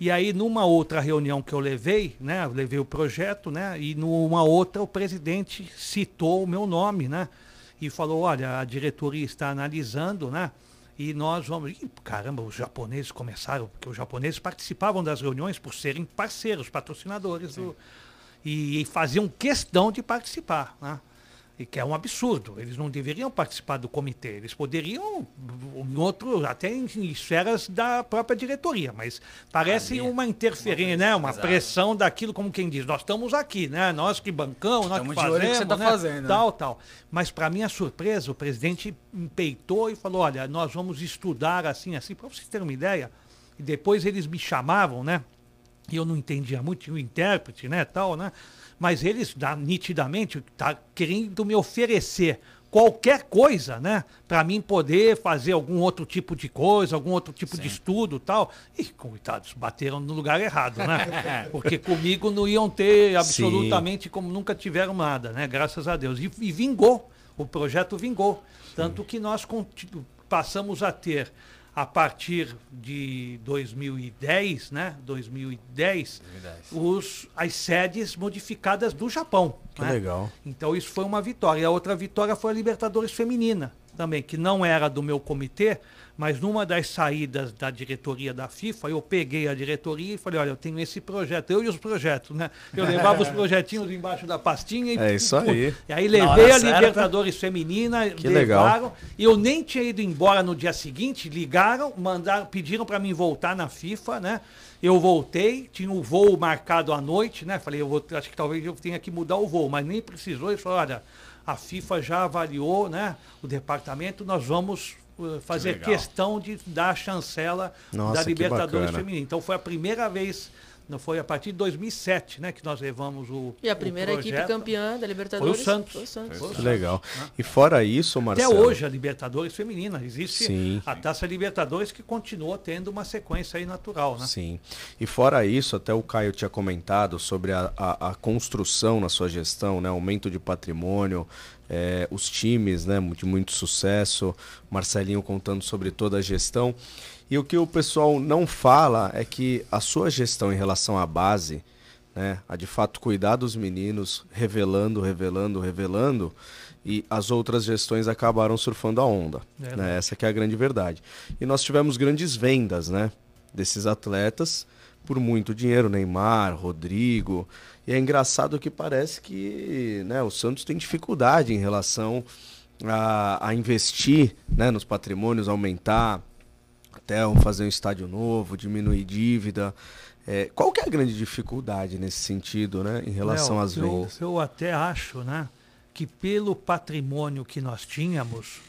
[0.00, 3.94] E aí, numa outra reunião que eu levei, né, eu levei o projeto, né, e
[3.94, 7.28] numa outra o presidente citou o meu nome, né,
[7.80, 10.50] e falou, olha, a diretoria está analisando, né,
[10.98, 11.70] e nós vamos...
[11.70, 17.54] Ih, caramba, os japoneses começaram, porque os japoneses participavam das reuniões por serem parceiros, patrocinadores,
[17.54, 17.76] do,
[18.44, 21.00] e, e faziam questão de participar, né.
[21.62, 22.56] E que é um absurdo.
[22.58, 24.30] Eles não deveriam participar do comitê.
[24.30, 25.24] Eles poderiam,
[25.76, 31.14] em outro, até em esferas da própria diretoria, mas parece uma interferência, né?
[31.14, 31.46] Uma Exato.
[31.46, 33.92] pressão daquilo, como quem diz, nós estamos aqui, né?
[33.92, 35.86] Nós que bancamos, nós Estamos que de olho que fazemos, você tá né?
[35.86, 36.78] fazendo, tal, tal.
[37.10, 42.14] Mas para minha surpresa, o presidente empeitou e falou, olha, nós vamos estudar assim, assim,
[42.14, 43.08] para vocês terem uma ideia.
[43.56, 45.22] E depois eles me chamavam, né?
[45.90, 48.32] e eu não entendia muito, tinha um intérprete, né, tal, né?
[48.78, 52.40] Mas eles, dá, nitidamente, tá querendo me oferecer
[52.72, 57.58] qualquer coisa, né, para mim poder fazer algum outro tipo de coisa, algum outro tipo
[57.58, 58.50] de estudo, tal.
[58.78, 61.48] E coitados, bateram no lugar errado, né?
[61.52, 65.46] Porque comigo não iam ter absolutamente como nunca tiveram nada, né?
[65.46, 66.18] Graças a Deus.
[66.18, 68.42] E, e vingou, o projeto vingou,
[68.74, 69.46] tanto que nós
[70.26, 71.30] passamos a ter
[71.74, 74.96] a partir de 2010, né?
[75.04, 76.72] 2010, 2010.
[76.72, 79.54] os, as sedes modificadas do Japão.
[79.74, 79.92] Que né?
[79.92, 80.30] legal.
[80.44, 81.62] Então isso foi uma vitória.
[81.62, 85.78] E a outra vitória foi a Libertadores Feminina também, que não era do meu comitê,
[86.16, 90.50] mas numa das saídas da diretoria da FIFA, eu peguei a diretoria e falei, olha,
[90.50, 92.50] eu tenho esse projeto, eu e os projetos, né?
[92.76, 94.98] Eu levava os projetinhos embaixo da pastinha e...
[94.98, 95.74] É isso aí.
[95.88, 96.80] E aí levei a certa.
[96.80, 98.64] Libertadores Feminina, Que legal.
[98.64, 103.12] levaram, e eu nem tinha ido embora no dia seguinte, ligaram, mandaram, pediram para mim
[103.12, 104.40] voltar na FIFA, né?
[104.82, 107.58] Eu voltei, tinha o voo marcado à noite, né?
[107.58, 110.50] Falei, eu vou, acho que talvez eu tenha que mudar o voo, mas nem precisou.
[110.50, 111.02] Ele falou, olha,
[111.46, 113.16] a FIFA já avaliou, né?
[113.42, 115.90] O departamento, nós vamos uh, fazer legal.
[115.90, 119.22] questão de dar a chancela Nossa, da que Libertadores feminina.
[119.22, 120.50] Então foi a primeira vez,
[120.88, 124.42] não foi a partir de 2007, né, que nós levamos o E a primeira equipe
[124.46, 125.92] campeã da Libertadores Foi o Santos.
[125.92, 126.38] Foi o Santos.
[126.38, 126.64] Foi o Santos.
[126.64, 127.02] legal.
[127.38, 128.56] E fora isso, Até Marcelo.
[128.58, 130.82] hoje a Libertadores feminina existe Sim.
[130.84, 134.26] a Taça Libertadores que continua tendo uma sequência aí natural, né?
[134.26, 134.60] Sim.
[135.00, 139.28] E fora isso, até o Caio tinha comentado sobre a, a, a construção na sua
[139.28, 139.88] gestão, né?
[139.88, 141.26] Aumento de patrimônio,
[141.68, 143.00] eh, os times, né?
[143.16, 144.34] De muito sucesso.
[144.70, 146.74] Marcelinho contando sobre toda a gestão.
[147.30, 151.06] E o que o pessoal não fala é que a sua gestão em relação à
[151.06, 151.64] base,
[152.14, 152.38] né?
[152.48, 156.32] A de fato cuidar dos meninos, revelando, revelando, revelando.
[156.84, 159.40] E as outras gestões acabaram surfando a onda.
[159.58, 159.82] Verdade.
[159.82, 159.96] Né?
[159.96, 161.02] Essa que é a grande verdade.
[161.40, 163.10] E nós tivemos grandes vendas, né?
[163.54, 164.66] Desses atletas
[165.04, 167.48] por muito dinheiro, Neymar, Rodrigo.
[167.86, 172.24] E é engraçado que parece que né, o Santos tem dificuldade em relação
[172.84, 176.20] a, a investir né, nos patrimônios, aumentar,
[176.92, 179.74] até fazer um estádio novo, diminuir dívida.
[180.26, 183.82] É, qual que é a grande dificuldade nesse sentido, né, em relação Léo, às eu,
[183.82, 184.20] vendas?
[184.20, 185.48] Eu até acho, né,
[185.92, 188.60] que pelo patrimônio que nós tínhamos,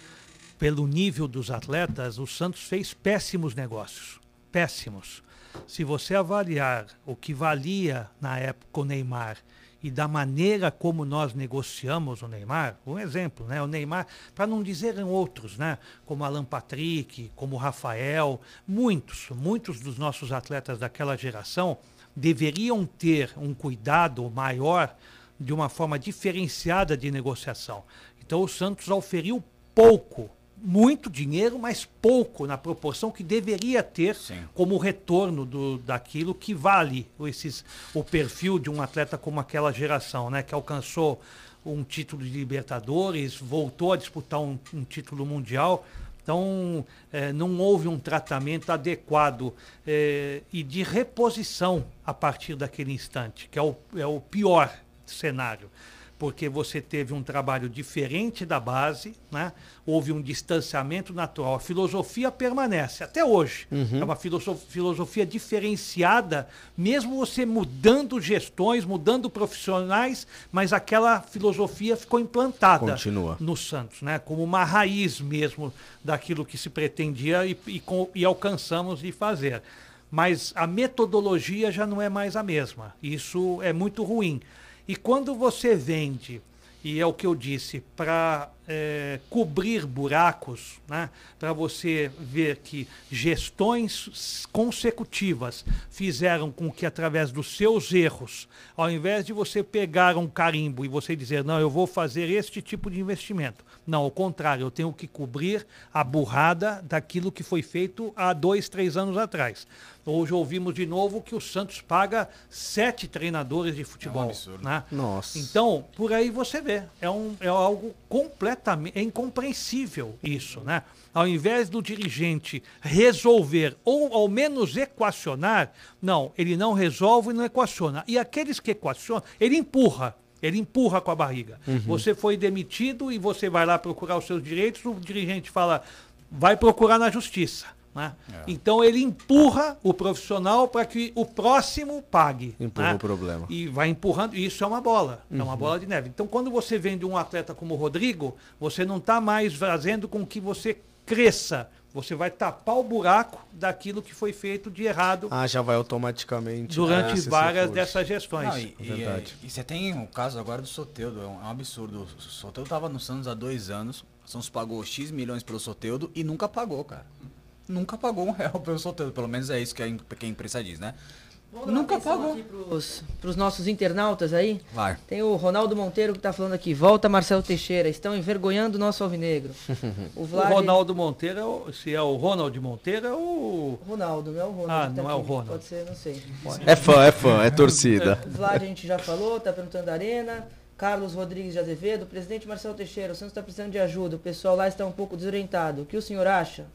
[0.58, 4.20] pelo nível dos atletas, o Santos fez péssimos negócios.
[4.52, 5.22] Péssimos.
[5.68, 9.38] Se você avaliar o que valia na época o Neymar
[9.82, 13.62] e da maneira como nós negociamos o Neymar, um exemplo, né?
[13.62, 15.78] O Neymar, para não dizer outros, né?
[16.06, 21.78] Como Alan Patrick, como Rafael, muitos, muitos dos nossos atletas daquela geração
[22.16, 24.96] deveriam ter um cuidado maior
[25.40, 27.84] de uma forma diferenciada de negociação.
[28.26, 29.44] Então o Santos oferiu
[29.76, 30.30] pouco,
[30.64, 34.42] muito dinheiro, mas pouco na proporção que deveria ter Sim.
[34.54, 40.30] como retorno do, daquilo que vale esses, o perfil de um atleta como aquela geração,
[40.30, 41.22] né, que alcançou
[41.66, 45.86] um título de Libertadores, voltou a disputar um, um título mundial.
[46.22, 49.54] Então, eh, não houve um tratamento adequado
[49.86, 54.74] eh, e de reposição a partir daquele instante, que é o, é o pior
[55.06, 55.70] cenário
[56.18, 59.52] porque você teve um trabalho diferente da base, né?
[59.86, 61.56] houve um distanciamento natural.
[61.56, 63.68] A filosofia permanece até hoje.
[64.00, 66.48] É uma filoso- filosofia diferenciada,
[66.78, 73.36] mesmo você mudando gestões, mudando profissionais, mas aquela filosofia ficou implantada Continua.
[73.40, 74.20] no Santos, né?
[74.20, 77.82] como uma raiz mesmo daquilo que se pretendia e, e
[78.16, 79.62] e alcançamos de fazer.
[80.10, 82.94] Mas a metodologia já não é mais a mesma.
[83.02, 84.40] Isso é muito ruim.
[84.88, 86.42] E quando você vende,
[86.84, 88.52] e é o que eu disse, para
[89.30, 91.10] cobrir buracos, né?
[91.38, 98.48] para você ver que gestões consecutivas fizeram com que, através dos seus erros,
[98.78, 102.62] ao invés de você pegar um carimbo e você dizer, não, eu vou fazer este
[102.62, 103.64] tipo de investimento.
[103.86, 108.70] Não, ao contrário, eu tenho que cobrir a burrada daquilo que foi feito há dois,
[108.70, 109.68] três anos atrás.
[110.06, 114.24] Hoje ouvimos de novo que o Santos paga sete treinadores de futebol.
[114.24, 114.64] absurdo.
[114.64, 114.84] né?
[114.92, 115.40] Nossa.
[115.40, 116.84] Então, por aí você vê.
[117.00, 117.96] É, um, é algo
[118.56, 118.98] completamente.
[118.98, 120.84] É incompreensível isso, né?
[121.14, 127.46] Ao invés do dirigente resolver ou ao menos equacionar, não, ele não resolve e não
[127.46, 128.04] equaciona.
[128.08, 130.16] E aqueles que equacionam, ele empurra.
[130.42, 131.58] Ele empurra com a barriga.
[131.86, 135.82] Você foi demitido e você vai lá procurar os seus direitos, o dirigente fala,
[136.30, 137.68] vai procurar na justiça.
[137.96, 138.14] Né?
[138.48, 142.56] Então ele empurra o profissional para que o próximo pague.
[142.60, 142.94] Empurra né?
[142.96, 143.46] o problema.
[143.50, 144.36] E vai empurrando.
[144.36, 145.24] E isso é uma bola.
[145.32, 145.44] É Uhum.
[145.44, 146.10] uma bola de neve.
[146.10, 150.26] Então, quando você vende um atleta como o Rodrigo, você não está mais fazendo com
[150.26, 151.70] que você cresça.
[151.94, 156.76] Você vai tapar o buraco daquilo que foi feito de errado Ah, já vai automaticamente.
[156.76, 158.50] durante Ah, várias dessas gestões.
[158.50, 159.36] Não, e, e, Verdade.
[159.44, 162.08] e você tem o caso agora do Soteudo, é um, é um absurdo.
[162.18, 166.10] O Soteudo tava no Santos há dois anos, o Santos pagou X milhões pelo Soteudo
[166.16, 167.06] e nunca pagou, cara.
[167.68, 169.88] Nunca pagou um real pelo Soteudo, pelo menos é isso que a,
[170.18, 170.94] que a imprensa diz, né?
[171.52, 172.32] Vamos dar uma Nunca pagou.
[172.34, 174.60] aqui pros, pros nossos internautas aí.
[174.74, 174.98] Vai.
[175.08, 176.74] Tem o Ronaldo Monteiro que tá falando aqui.
[176.74, 179.52] Volta Marcelo Teixeira, estão envergonhando o nosso alvinegro.
[180.16, 180.52] O O Vlad...
[180.52, 183.78] Ronaldo Monteiro, é o- se é o Ronald Monteiro, é o.
[183.88, 184.72] Ronaldo, não é o Ronaldo.
[184.72, 185.28] Ah, tá não é o aqui.
[185.28, 185.50] Ronald.
[185.50, 186.24] Pode ser, não sei.
[186.66, 188.20] É fã, é fã, é torcida.
[188.26, 190.48] O Vlad a gente já falou, tá perguntando da Arena.
[190.76, 194.56] Carlos Rodrigues de Azevedo, presidente Marcelo Teixeira, o Santos está precisando de ajuda, o pessoal
[194.56, 195.84] lá está um pouco desorientado.
[195.84, 196.66] O que o senhor acha?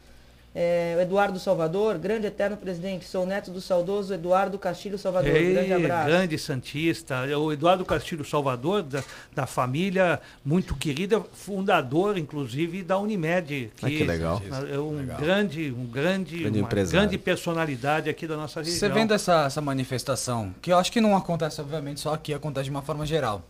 [0.55, 5.31] É, o Eduardo Salvador, grande eterno presidente, sou neto do saudoso Eduardo Castilho Salvador.
[5.31, 6.07] grande Ei, abraço.
[6.09, 12.99] grande Santista, é o Eduardo Castilho Salvador, da, da família muito querida, fundador, inclusive, da
[12.99, 13.71] Unimed.
[13.83, 14.43] Ah, que legal.
[14.73, 15.19] É um Legal.
[15.19, 17.01] grande, um grande, Grande uma empresário.
[17.01, 18.77] grande personalidade aqui da nossa região.
[18.79, 22.65] Você vendo essa, essa manifestação, que eu acho que não acontece, obviamente, só aqui, acontece
[22.65, 23.43] de uma forma geral.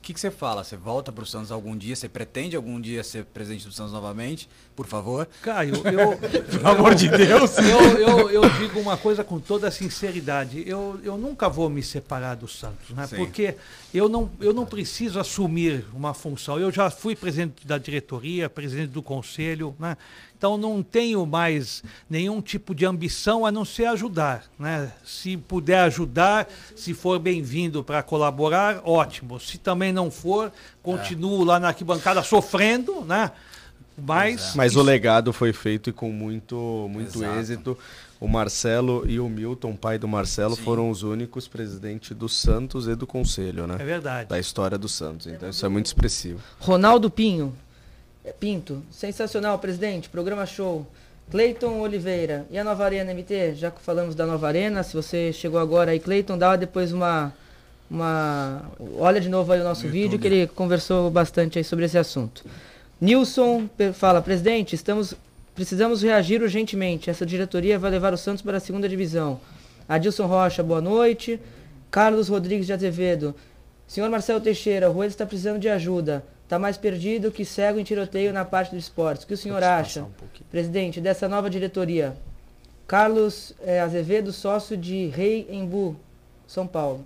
[0.00, 0.64] O que, que você fala?
[0.64, 1.94] Você volta para o Santos algum dia?
[1.94, 4.48] Você pretende algum dia ser presidente do Santos novamente?
[4.74, 5.28] Por favor.
[5.42, 6.16] Caio, eu.
[6.16, 7.58] Pelo amor de Deus!
[7.58, 10.64] Eu, eu, eu digo uma coisa com toda sinceridade.
[10.66, 13.06] Eu, eu nunca vou me separar do Santos, né?
[13.06, 13.16] Sim.
[13.16, 13.56] Porque
[13.92, 16.58] eu não, eu não preciso assumir uma função.
[16.58, 19.98] Eu já fui presidente da diretoria, presidente do conselho, né?
[20.40, 24.90] Então não tenho mais nenhum tipo de ambição a não ser ajudar, né?
[25.04, 29.38] Se puder ajudar, se for bem-vindo para colaborar, ótimo.
[29.38, 30.50] Se também não for,
[30.82, 33.32] continuo lá na arquibancada sofrendo, né?
[33.98, 37.38] Mas Mas o legado foi feito e com muito, muito Exato.
[37.38, 37.78] êxito.
[38.18, 40.62] O Marcelo e o Milton, pai do Marcelo, Sim.
[40.62, 43.76] foram os únicos presidentes do Santos e do Conselho, né?
[43.78, 44.30] é verdade.
[44.30, 45.26] Da história do Santos.
[45.26, 46.40] Então isso é muito expressivo.
[46.58, 47.54] Ronaldo Pinho.
[48.24, 48.82] É, Pinto.
[48.90, 50.08] Sensacional, presidente.
[50.08, 50.86] Programa show.
[51.30, 52.46] Cleiton Oliveira.
[52.50, 53.54] E a Nova Arena MT?
[53.54, 57.32] Já que falamos da Nova Arena, se você chegou agora aí, Cleiton, dá depois uma.
[57.90, 58.62] uma
[58.98, 61.96] olha de novo aí o nosso No vídeo, que ele conversou bastante aí sobre esse
[61.96, 62.44] assunto.
[63.00, 65.14] Nilson fala, presidente, estamos,
[65.54, 67.08] precisamos reagir urgentemente.
[67.08, 69.40] Essa diretoria vai levar o Santos para a segunda divisão.
[69.88, 71.40] Adilson Rocha, boa noite.
[71.90, 73.34] Carlos Rodrigues de Azevedo.
[73.86, 76.24] Senhor Marcelo Teixeira, o Rueda está precisando de ajuda.
[76.50, 79.22] Está mais perdido que cego em tiroteio na parte dos esportes.
[79.22, 80.04] O que o senhor acha,
[80.50, 82.16] presidente, dessa nova diretoria?
[82.88, 85.94] Carlos eh, Azevedo, sócio de Rei Embu,
[86.48, 87.04] São Paulo.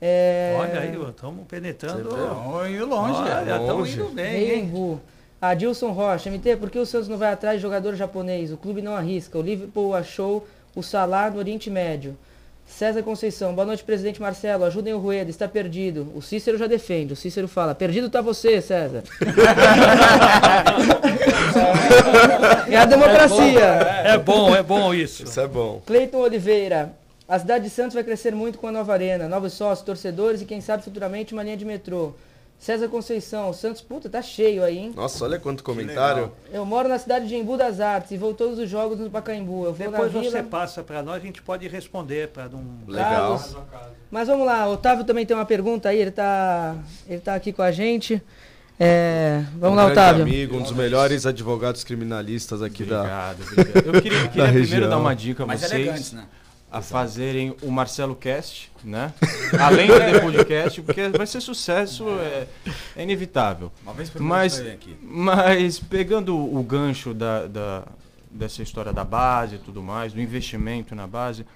[0.00, 2.00] É, Olha aí, estamos penetrando.
[2.00, 3.20] Indo longe.
[3.20, 3.60] Olha, é.
[3.60, 4.00] estamos longe.
[4.00, 4.58] indo bem, Rei?
[4.58, 5.00] Embu.
[5.40, 8.50] Adilson Rocha, MT, por que o Santos não vai atrás de jogador japonês?
[8.50, 9.38] O clube não arrisca.
[9.38, 12.18] O Liverpool achou o Salah no Oriente Médio.
[12.66, 14.64] César Conceição, boa noite, presidente Marcelo.
[14.64, 16.10] Ajudem o Rueda, está perdido.
[16.14, 17.12] O Cícero já defende.
[17.12, 19.04] O Cícero fala: perdido tá você, César.
[22.68, 23.64] é a democracia.
[24.04, 25.24] É bom, é bom isso.
[25.24, 25.80] Isso é bom.
[25.86, 26.92] Cleiton Oliveira.
[27.26, 30.44] A cidade de Santos vai crescer muito com a nova arena, novos sócios, torcedores e
[30.44, 32.12] quem sabe futuramente uma linha de metrô.
[32.58, 34.92] César Conceição, o Santos, puta, tá cheio aí, hein?
[34.96, 36.32] Nossa, olha quanto comentário.
[36.50, 39.66] Eu moro na cidade de Embu das Artes e vou todos os jogos no Pacaembu.
[39.66, 40.42] Eu vou Depois na você vila.
[40.44, 42.64] passa para nós, a gente pode responder para não.
[42.88, 43.38] Legal.
[43.38, 43.56] Carlos.
[44.10, 46.74] Mas vamos lá, o Otávio também tem uma pergunta aí, ele tá,
[47.06, 48.22] ele tá aqui com a gente.
[48.80, 50.22] É, vamos um lá, Otávio.
[50.22, 53.00] amigo, um dos melhores advogados criminalistas aqui da.
[53.00, 53.86] Obrigado, obrigado.
[53.86, 56.24] Eu queria, queria primeiro dar uma dica a Mais vocês elegantes, né?
[56.74, 59.14] A fazerem o Marcelo Cast, né?
[59.60, 62.48] Além do The Podcast, porque vai ser sucesso, é,
[62.96, 63.70] é inevitável.
[63.84, 64.96] Uma vez por Mas, aqui.
[65.00, 67.84] mas pegando o gancho da, da-
[68.28, 71.46] dessa história da base e tudo mais, do investimento na base,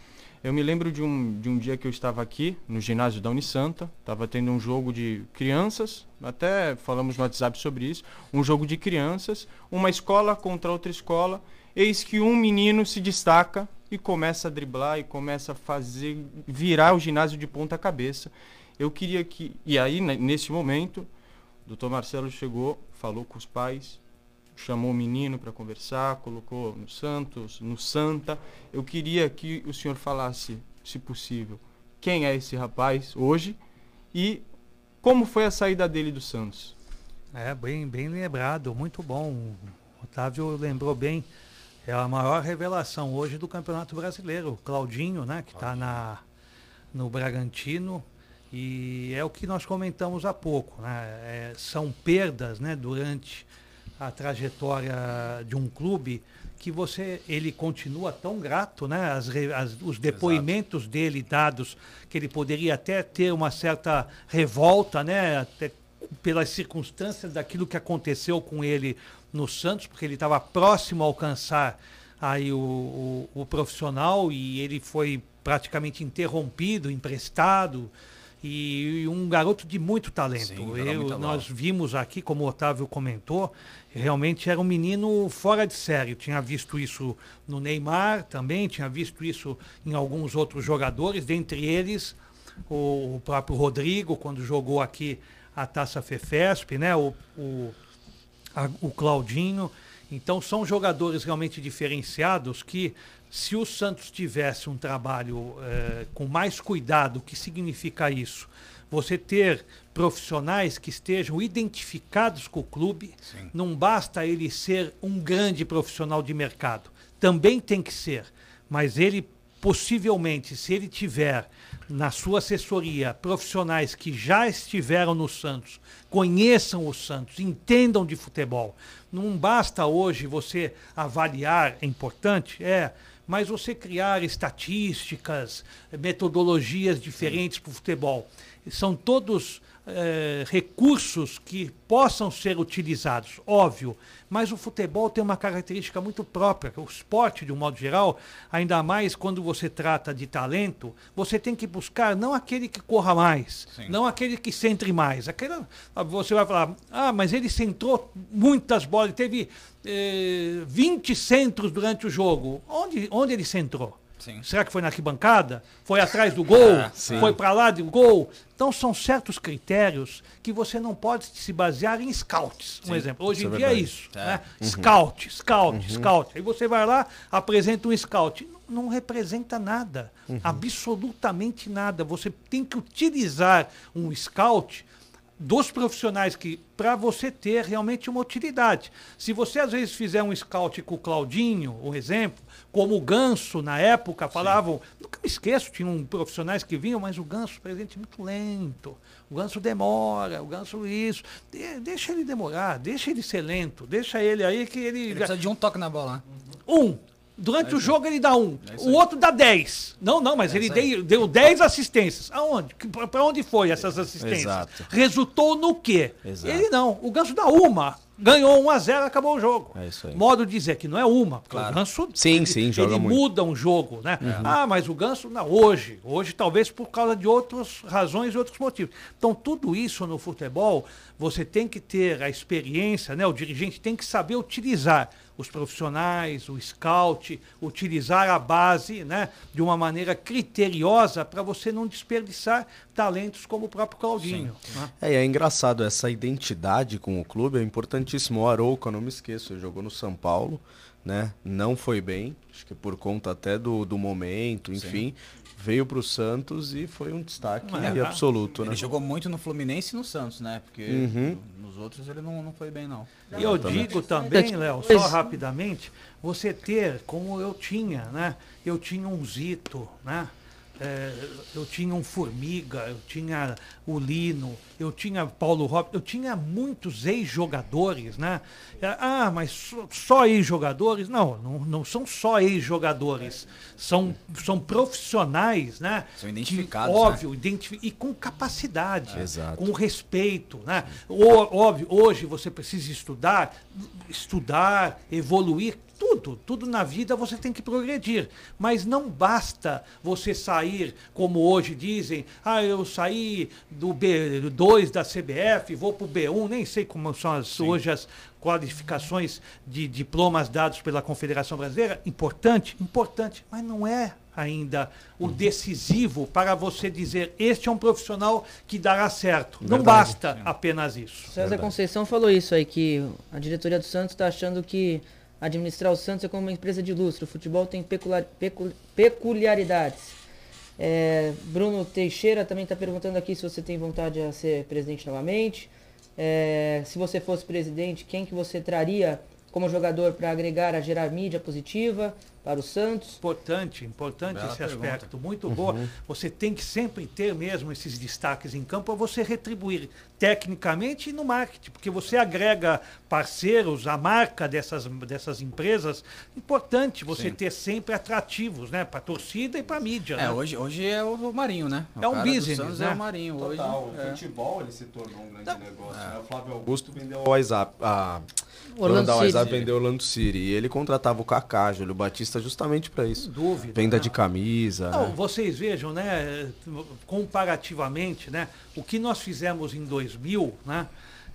[0.45, 3.29] eu me lembro de um, de um dia que eu estava aqui no ginásio da
[3.29, 8.65] Unisanta, estava tendo um jogo de crianças, até falamos no WhatsApp sobre isso, um jogo
[8.65, 11.43] de crianças, uma escola contra outra escola,
[11.75, 16.95] eis que um menino se destaca e começa a driblar e começa a fazer virar
[16.95, 18.31] o ginásio de ponta cabeça.
[18.79, 21.07] Eu queria que e aí né, nesse momento
[21.67, 21.87] o Dr.
[21.87, 24.01] Marcelo chegou, falou com os pais,
[24.57, 28.39] chamou o menino para conversar, colocou no Santos, no Santa.
[28.73, 31.59] Eu queria que o senhor falasse, se possível,
[32.01, 33.57] quem é esse rapaz hoje
[34.15, 34.43] e
[35.01, 36.77] como foi a saída dele do Santos.
[37.35, 39.31] É, bem, bem lembrado, muito bom.
[39.31, 39.57] O
[40.05, 41.23] Otávio lembrou bem.
[41.89, 44.51] É a maior revelação hoje do Campeonato Brasileiro.
[44.53, 46.19] O Claudinho, né, que está na,
[46.93, 48.05] no Bragantino.
[48.53, 50.83] E é o que nós comentamos há pouco.
[50.83, 50.91] Né?
[51.23, 53.47] É, são perdas né, durante
[53.99, 54.95] a trajetória
[55.47, 56.23] de um clube
[56.59, 59.13] que você ele continua tão grato, né?
[59.13, 61.75] As, as- os depoimentos dele dados
[62.11, 65.39] que ele poderia até ter uma certa revolta, né?
[65.39, 65.71] Até
[66.23, 68.95] pelas circunstâncias daquilo que aconteceu com ele
[69.33, 71.81] no Santos, porque ele estava próximo a alcançar
[72.21, 77.91] aí o, o, o profissional e ele foi praticamente interrompido, emprestado
[78.43, 80.47] e, um garoto de muito talento.
[80.47, 83.53] Sim, Eu- nós vimos aqui, como o Otávio comentou,
[83.91, 86.13] realmente era um menino fora de série.
[86.13, 87.17] Eu tinha visto isso
[87.47, 92.15] no Neymar também, tinha visto isso em alguns outros jogadores, dentre eles
[92.69, 95.19] o, o próprio Rodrigo, quando jogou aqui
[95.55, 96.95] a Taça Fefesp, né?
[96.95, 97.73] O, o,
[98.55, 99.71] a- o Claudinho.
[100.11, 102.95] Então são jogadores realmente diferenciados que,
[103.31, 108.49] se o Santos tivesse um trabalho eh, com mais cuidado, o que significa isso?
[108.91, 113.13] Você ter profissionais que estejam identificados com o clube,
[113.53, 116.91] não basta ele ser um grande profissional de mercado,
[117.21, 118.25] também tem que ser,
[118.71, 119.29] mas ele
[119.61, 121.51] possivelmente, se ele tiver
[121.89, 125.81] na sua assessoria profissionais que já estiveram no Santos,
[126.11, 128.77] conheçam o Santos, entendam de futebol.
[129.11, 132.93] Não basta hoje você avaliar, é importante, é,
[133.27, 135.65] mas você criar estatísticas,
[135.99, 138.29] metodologias diferentes para o futebol.
[138.71, 139.61] são todos
[139.91, 143.97] eh, recursos que possam ser utilizados, óbvio.
[144.29, 148.19] Mas o futebol tem uma característica muito própria, o esporte, de um modo geral,
[148.53, 153.15] ainda mais quando você trata de talento, você tem que buscar não aquele que corra
[153.15, 153.89] mais, Sim.
[153.89, 155.27] não aquele que centre mais.
[155.27, 155.55] Aquele,
[156.07, 159.49] você vai falar, ah, mas ele centrou muitas bolas, teve
[159.87, 162.61] eh, 20 centros durante o jogo.
[162.69, 163.99] Onde, onde ele centrou?
[164.19, 164.43] Sim.
[164.43, 165.63] Será que foi na arquibancada?
[165.85, 166.75] Foi atrás do gol?
[166.75, 167.19] Ah, sim.
[167.21, 168.31] foi para lá do gol?
[168.55, 172.81] Então são certos critérios que você não pode se basear em scouts.
[172.89, 173.27] Um exemplo.
[173.27, 173.91] Hoje isso em é dia é verdade.
[173.91, 174.09] isso.
[174.15, 174.27] É.
[174.27, 174.41] Né?
[174.63, 176.33] Scout, scout, scout.
[176.35, 178.45] Aí você vai lá, apresenta um scout.
[178.45, 180.13] Não não representa nada.
[180.45, 182.05] Absolutamente nada.
[182.05, 184.85] Você tem que utilizar um scout
[185.39, 188.91] dos profissionais que para você ter realmente uma utilidade.
[189.17, 193.63] Se você às vezes fizer um scout com o Claudinho, um exemplo, como o Ganso
[193.63, 197.99] na época falavam, nunca me esqueço, tinham profissionais que vinham, mas o Ganso presente é
[197.99, 198.97] muito lento.
[199.31, 201.23] O Ganso demora, o Ganso isso.
[201.51, 205.39] De- deixa ele demorar, deixa ele ser lento, deixa ele aí que ele, Ele precisa
[205.39, 206.23] de um toque na bola, né?
[206.67, 206.99] um.
[207.41, 208.59] Durante o jogo ele dá um.
[208.69, 209.97] É o outro dá 10.
[210.01, 212.31] Não, não, mas É ele deu, deu 10 assistências.
[212.33, 212.75] Aonde?
[213.11, 214.41] Para onde foi essas assistências?
[214.41, 214.87] Exato.
[214.91, 216.15] Resultou no quê?
[216.25, 216.53] Exato.
[216.53, 216.99] Ele não.
[217.01, 217.97] O Ganso dá uma.
[218.21, 219.71] Ganhou 1 a 0 acabou o jogo.
[219.77, 220.17] É isso aí.
[220.17, 221.39] Modo de dizer que não é uma.
[221.39, 221.71] porque Claro.
[221.71, 223.15] O Ganso Sim, ele, sim, joga ele muito.
[223.15, 223.23] Uhum.
[223.23, 224.19] muda um jogo, né?
[224.43, 226.01] Ah, mas o Ganso não, hoje.
[226.03, 228.93] Hoje talvez por causa de outras razões e outros motivos.
[229.17, 230.85] Então tudo isso no futebol,
[231.17, 233.25] você tem que ter a experiência, né?
[233.25, 239.63] O dirigente tem que saber utilizar os profissionais, o scout, utilizar a base, né, de
[239.63, 244.55] uma maneira criteriosa para você não desperdiçar talentos como o próprio Claudinho.
[244.75, 244.91] né?
[245.01, 248.41] É, é engraçado, essa identidade com o clube é importantíssimo.
[248.41, 250.61] O Arouca, eu não me esqueço, ele jogou no São Paulo,
[251.05, 251.33] né?
[251.45, 255.15] Não foi bem, acho que por conta até do, do momento, enfim.
[255.61, 258.01] Veio pro Santos e foi um destaque É.
[258.01, 258.69] absoluto, né?
[258.69, 260.63] Ele jogou muito no Fluminense e no Santos, né?
[260.65, 261.37] Porque Uhum.
[261.61, 263.07] no- nos outros ele não, não foi bem, não.
[263.37, 265.91] E eu digo também, Léo, só rapidamente,
[266.23, 268.37] você ter, como eu tinha, né?
[268.65, 270.29] Eu tinha um Zito, né?
[270.81, 271.13] É,
[271.57, 277.05] eu tinha um Formiga, eu tinha o Lino, eu tinha Paulo Robson, eu tinha muitos
[277.05, 278.41] ex-jogadores, né?
[278.81, 281.09] É, Ah, mas só, ex-jogadores?
[281.09, 284.15] Não, não, não são só ex-jogadores, são,
[284.45, 286.05] são profissionais, né?
[286.17, 287.01] São que, identificados, né?
[287.01, 289.57] Óbvio, identifi- e com capacidade, Exato.
[289.57, 290.85] com respeito, né?
[291.09, 293.57] Ó- óbvio, hoje você precisa estudar,
[294.09, 298.29] estudar, evoluir, tudo, tudo na vida você tem que progredir,
[298.59, 305.75] mas não basta você sair, como hoje dizem, ah, eu saí do B2 da CBF,
[305.75, 308.09] vou para o B1, nem sei como são as, hoje as
[308.41, 314.89] qualificações de diplomas dados pela Confederação Brasileira, importante, importante, mas não é ainda
[315.19, 319.59] o decisivo para você dizer este é um profissional que dará certo.
[319.63, 319.85] Não Verdade.
[319.85, 321.29] basta apenas isso.
[321.33, 325.03] César Conceição falou isso aí, que a diretoria do Santos está achando que
[325.41, 327.25] administrar o Santos é como uma empresa de lustre.
[327.25, 330.13] O futebol tem peculiar- pecu- peculiaridades.
[330.79, 335.69] É, Bruno Teixeira também está perguntando aqui se você tem vontade de ser presidente novamente.
[336.17, 339.21] É, se você fosse presidente, quem que você traria
[339.51, 343.17] como jogador para agregar a gerar mídia positiva para o Santos?
[343.17, 344.87] Importante, importante Bela esse pergunta.
[344.87, 345.77] aspecto, muito boa.
[346.07, 349.89] Você tem que sempre ter mesmo esses destaques em campo para você retribuir
[350.19, 356.03] tecnicamente e no marketing, porque você agrega parceiros, a marca dessas, dessas empresas.
[356.37, 357.35] Importante você Sim.
[357.35, 360.15] ter sempre atrativos, né, para a torcida e para a mídia.
[360.15, 360.31] É, né?
[360.31, 361.87] hoje, hoje é o Marinho, né?
[361.97, 362.87] O É um cara do business, Santos né?
[362.87, 363.37] É o Marinho.
[363.43, 364.11] Hoje, é.
[364.11, 365.55] futebol ele se tornou um grande Tá.
[365.57, 365.95] negócio.
[366.01, 366.19] né?
[366.19, 367.75] O Flávio Augusto vendeu o WhatsApp.
[367.81, 368.21] A
[368.79, 369.59] Orlando da WhatsApp City.
[369.59, 370.39] vendeu o Orlando City.
[370.39, 373.25] E ele contratava o Kaká, Júlio Batista, justamente para isso.
[373.25, 373.73] Sem dúvida.
[373.75, 374.03] Venda né?
[374.03, 374.91] de camisa.
[374.91, 375.15] Não, né?
[375.17, 376.49] vocês vejam, né,
[377.07, 380.87] comparativamente, né, o que nós fizemos em 2000, né,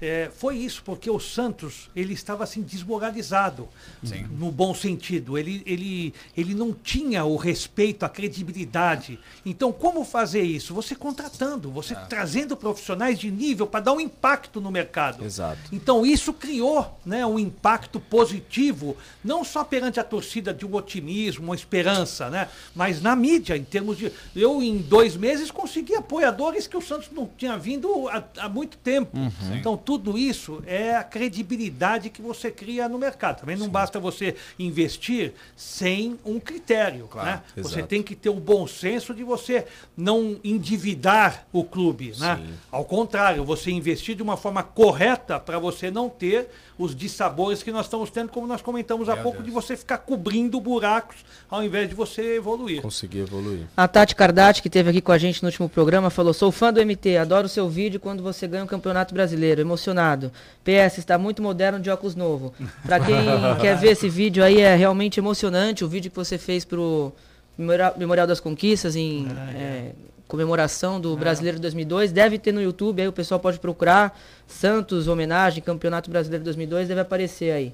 [0.03, 3.69] é, foi isso, porque o Santos ele estava assim desmoralizado,
[4.03, 4.23] Sim.
[4.37, 5.37] no bom sentido.
[5.37, 9.17] Ele, ele, ele não tinha o respeito, a credibilidade.
[9.45, 10.73] Então, como fazer isso?
[10.73, 15.23] Você contratando, você trazendo profissionais de nível para dar um impacto no mercado.
[15.23, 15.61] Exato.
[15.71, 21.45] Então isso criou né, um impacto positivo, não só perante a torcida de um otimismo,
[21.45, 24.11] uma esperança, né, mas na mídia, em termos de.
[24.35, 28.77] Eu, em dois meses, consegui apoiadores que o Santos não tinha vindo há, há muito
[28.77, 29.17] tempo.
[29.53, 33.41] Então, tudo tudo isso é a credibilidade que você cria no mercado.
[33.41, 37.07] Também não basta você investir sem um critério.
[37.07, 37.43] Claro, né?
[37.57, 42.11] Você tem que ter o bom senso de você não endividar o clube.
[42.17, 42.37] Né?
[42.37, 42.53] Sim.
[42.71, 47.71] Ao contrário, você investir de uma forma correta para você não ter os dissabores que
[47.71, 49.45] nós estamos tendo, como nós comentamos há Meu pouco, Deus.
[49.45, 51.17] de você ficar cobrindo buracos
[51.49, 52.81] ao invés de você evoluir.
[52.81, 53.67] Conseguir evoluir.
[53.75, 56.73] A Tati Cardati, que esteve aqui com a gente no último programa, falou: Sou fã
[56.73, 59.61] do MT, adoro o seu vídeo quando você ganha o Campeonato Brasileiro.
[59.61, 60.31] Emocionado.
[60.63, 62.53] PS, está muito moderno de óculos novo.
[62.85, 63.15] Pra quem
[63.61, 65.83] quer ver esse vídeo aí, é realmente emocionante.
[65.83, 67.13] O vídeo que você fez pro
[67.57, 69.91] Memorial, Memorial das Conquistas, em é,
[70.33, 72.11] comemoração do Brasileiro de 2002.
[72.11, 74.19] Deve ter no YouTube, aí o pessoal pode procurar.
[74.47, 77.71] Santos, homenagem, Campeonato Brasileiro de 2002, deve aparecer aí.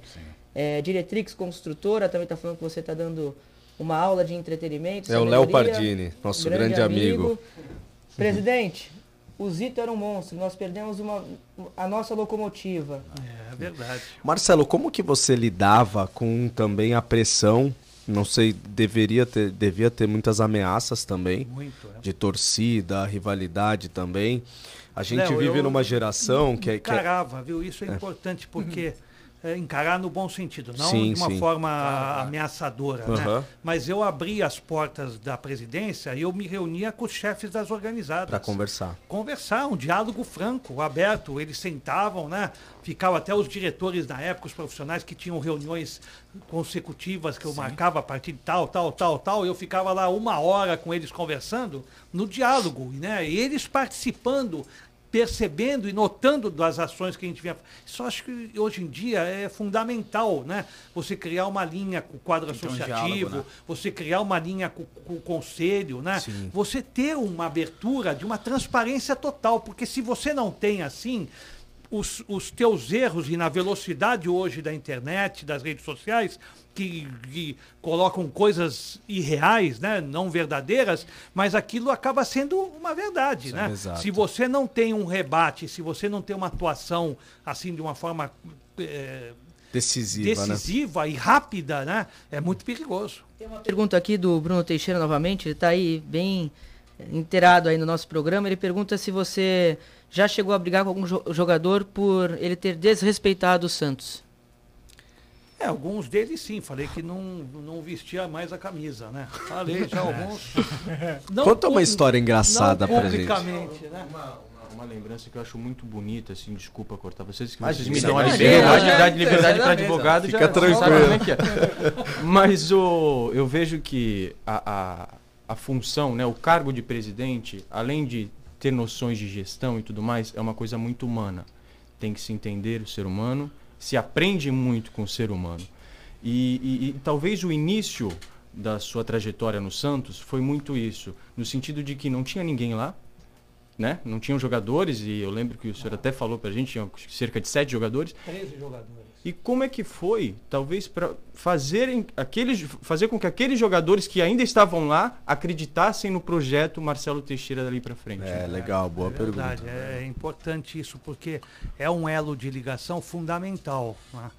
[0.54, 3.34] É, Diretrix Construtora também está falando que você está dando
[3.80, 5.10] uma aula de entretenimento.
[5.10, 5.48] É o Léo.
[5.48, 7.40] Pardini, nosso grande, amigo.
[8.18, 8.92] Presidente,
[9.38, 10.38] o Zito era um monstro.
[10.38, 11.24] Nós perdemos uma,
[11.78, 13.02] a nossa locomotiva.
[13.54, 14.02] É verdade.
[14.22, 17.74] Marcelo, como que você lidava com também a pressão?
[18.10, 21.88] Não sei, deveria ter, devia ter muitas ameaças também, Muito.
[21.96, 22.02] é.
[22.02, 24.42] de torcida, rivalidade também.
[24.96, 26.80] A gente Léo, vive numa geração que é.
[26.80, 27.64] Que é Encarava, viu?
[27.64, 28.94] Isso é, importante porque
[29.42, 31.40] é, encarar no bom sentido, não Sim, de uma sim.
[31.40, 33.06] forma ameaçadora.
[33.08, 33.24] né?
[33.24, 33.46] Aham.
[33.64, 37.72] Mas eu abri as portas da presidência e eu me reunia com os chefes das
[37.72, 38.30] organizadas.
[38.30, 38.98] para conversar.
[39.08, 41.40] conversar, um diálogo franco, aberto.
[41.40, 42.52] Eles sentavam, né?
[42.84, 46.02] Ficavam até os diretores na época, os profissionais que tinham reuniões
[46.50, 49.46] consecutivas que eu marcava a partir de tal, tal, tal, tal.
[49.46, 53.28] Eu ficava lá uma hora com eles conversando no diálogo, né?
[53.28, 54.66] E eles participando.
[55.12, 57.58] Percebendo e notando das ações que a gente vinha.
[57.86, 60.66] Isso acho que hoje em dia é fundamental, né?
[60.94, 63.44] Você criar uma linha com o quadro que ter um associativo, diálogo, né?
[63.68, 66.20] você criar uma linha com, com o conselho, né?
[66.20, 66.52] Sim.
[66.54, 71.28] Você ter uma abertura de uma transparência total, porque se você não tem assim,
[71.92, 76.40] os, os teus erros e na velocidade hoje da internet, das redes sociais,
[76.80, 80.00] que, que colocam coisas irreais, né?
[80.00, 83.50] não verdadeiras, mas aquilo acaba sendo uma verdade.
[83.50, 83.70] Sim, né?
[83.72, 84.00] exato.
[84.02, 87.96] Se você não tem um rebate, se você não tem uma atuação assim de uma
[87.96, 88.32] forma
[88.78, 89.34] eh,
[89.74, 90.54] Decisiva, né?
[90.54, 92.08] decisiva e rápida, né?
[92.32, 93.22] é muito perigoso.
[93.38, 96.52] Tem uma pergunta aqui do Bruno Teixeira novamente, ele está aí bem
[97.12, 98.48] inteirado aí no nosso programa.
[98.48, 99.78] Ele pergunta se você
[100.10, 104.24] já chegou a brigar com algum jo- jogador por ele ter desrespeitado o Santos.
[105.60, 109.28] É, alguns deles sim, falei que não, não vestia mais a camisa, né?
[109.50, 110.54] Falei já alguns.
[111.34, 113.28] Não Conta uma história engraçada não pra gente.
[113.28, 114.08] publicamente, né?
[114.10, 114.40] Uma,
[114.74, 118.18] uma- lembrança que eu acho muito bonita, assim, desculpa cortar vocês, que vocês me dão
[118.18, 120.82] a liberdade, de liberdade para advogado, Fica já tranquilo.
[120.86, 122.24] é é.
[122.24, 128.06] Mas o, eu vejo que a, a, a função, né, o cargo de presidente, além
[128.06, 128.30] de
[128.60, 131.46] ter noções de gestão e tudo mais, é uma coisa muito humana.
[132.00, 135.66] Tem que se entender o ser humano, se aprende muito com o ser humano.
[136.22, 138.12] E, e- e talvez o início
[138.54, 142.76] da sua trajetória no Santos foi muito isso, no sentido de que não tinha ninguém
[142.76, 142.94] lá,
[143.80, 144.00] né?
[144.04, 147.40] Não tinham jogadores, e eu lembro que o senhor até falou pra gente, tinha cerca
[147.40, 148.14] de sete jogadores.
[148.26, 149.10] 13 jogadores.
[149.24, 154.22] E como é que foi, talvez, para fazerem aqueles, fazer com que aqueles jogadores que
[154.22, 158.24] ainda estavam lá acreditassem no projeto Marcelo Teixeira dali para frente?
[158.24, 159.84] É, legal, boa É verdade, pergunta.
[159.94, 161.42] é importante isso, porque
[161.78, 163.98] é um elo de ligação fundamental.
[164.14, 164.30] né?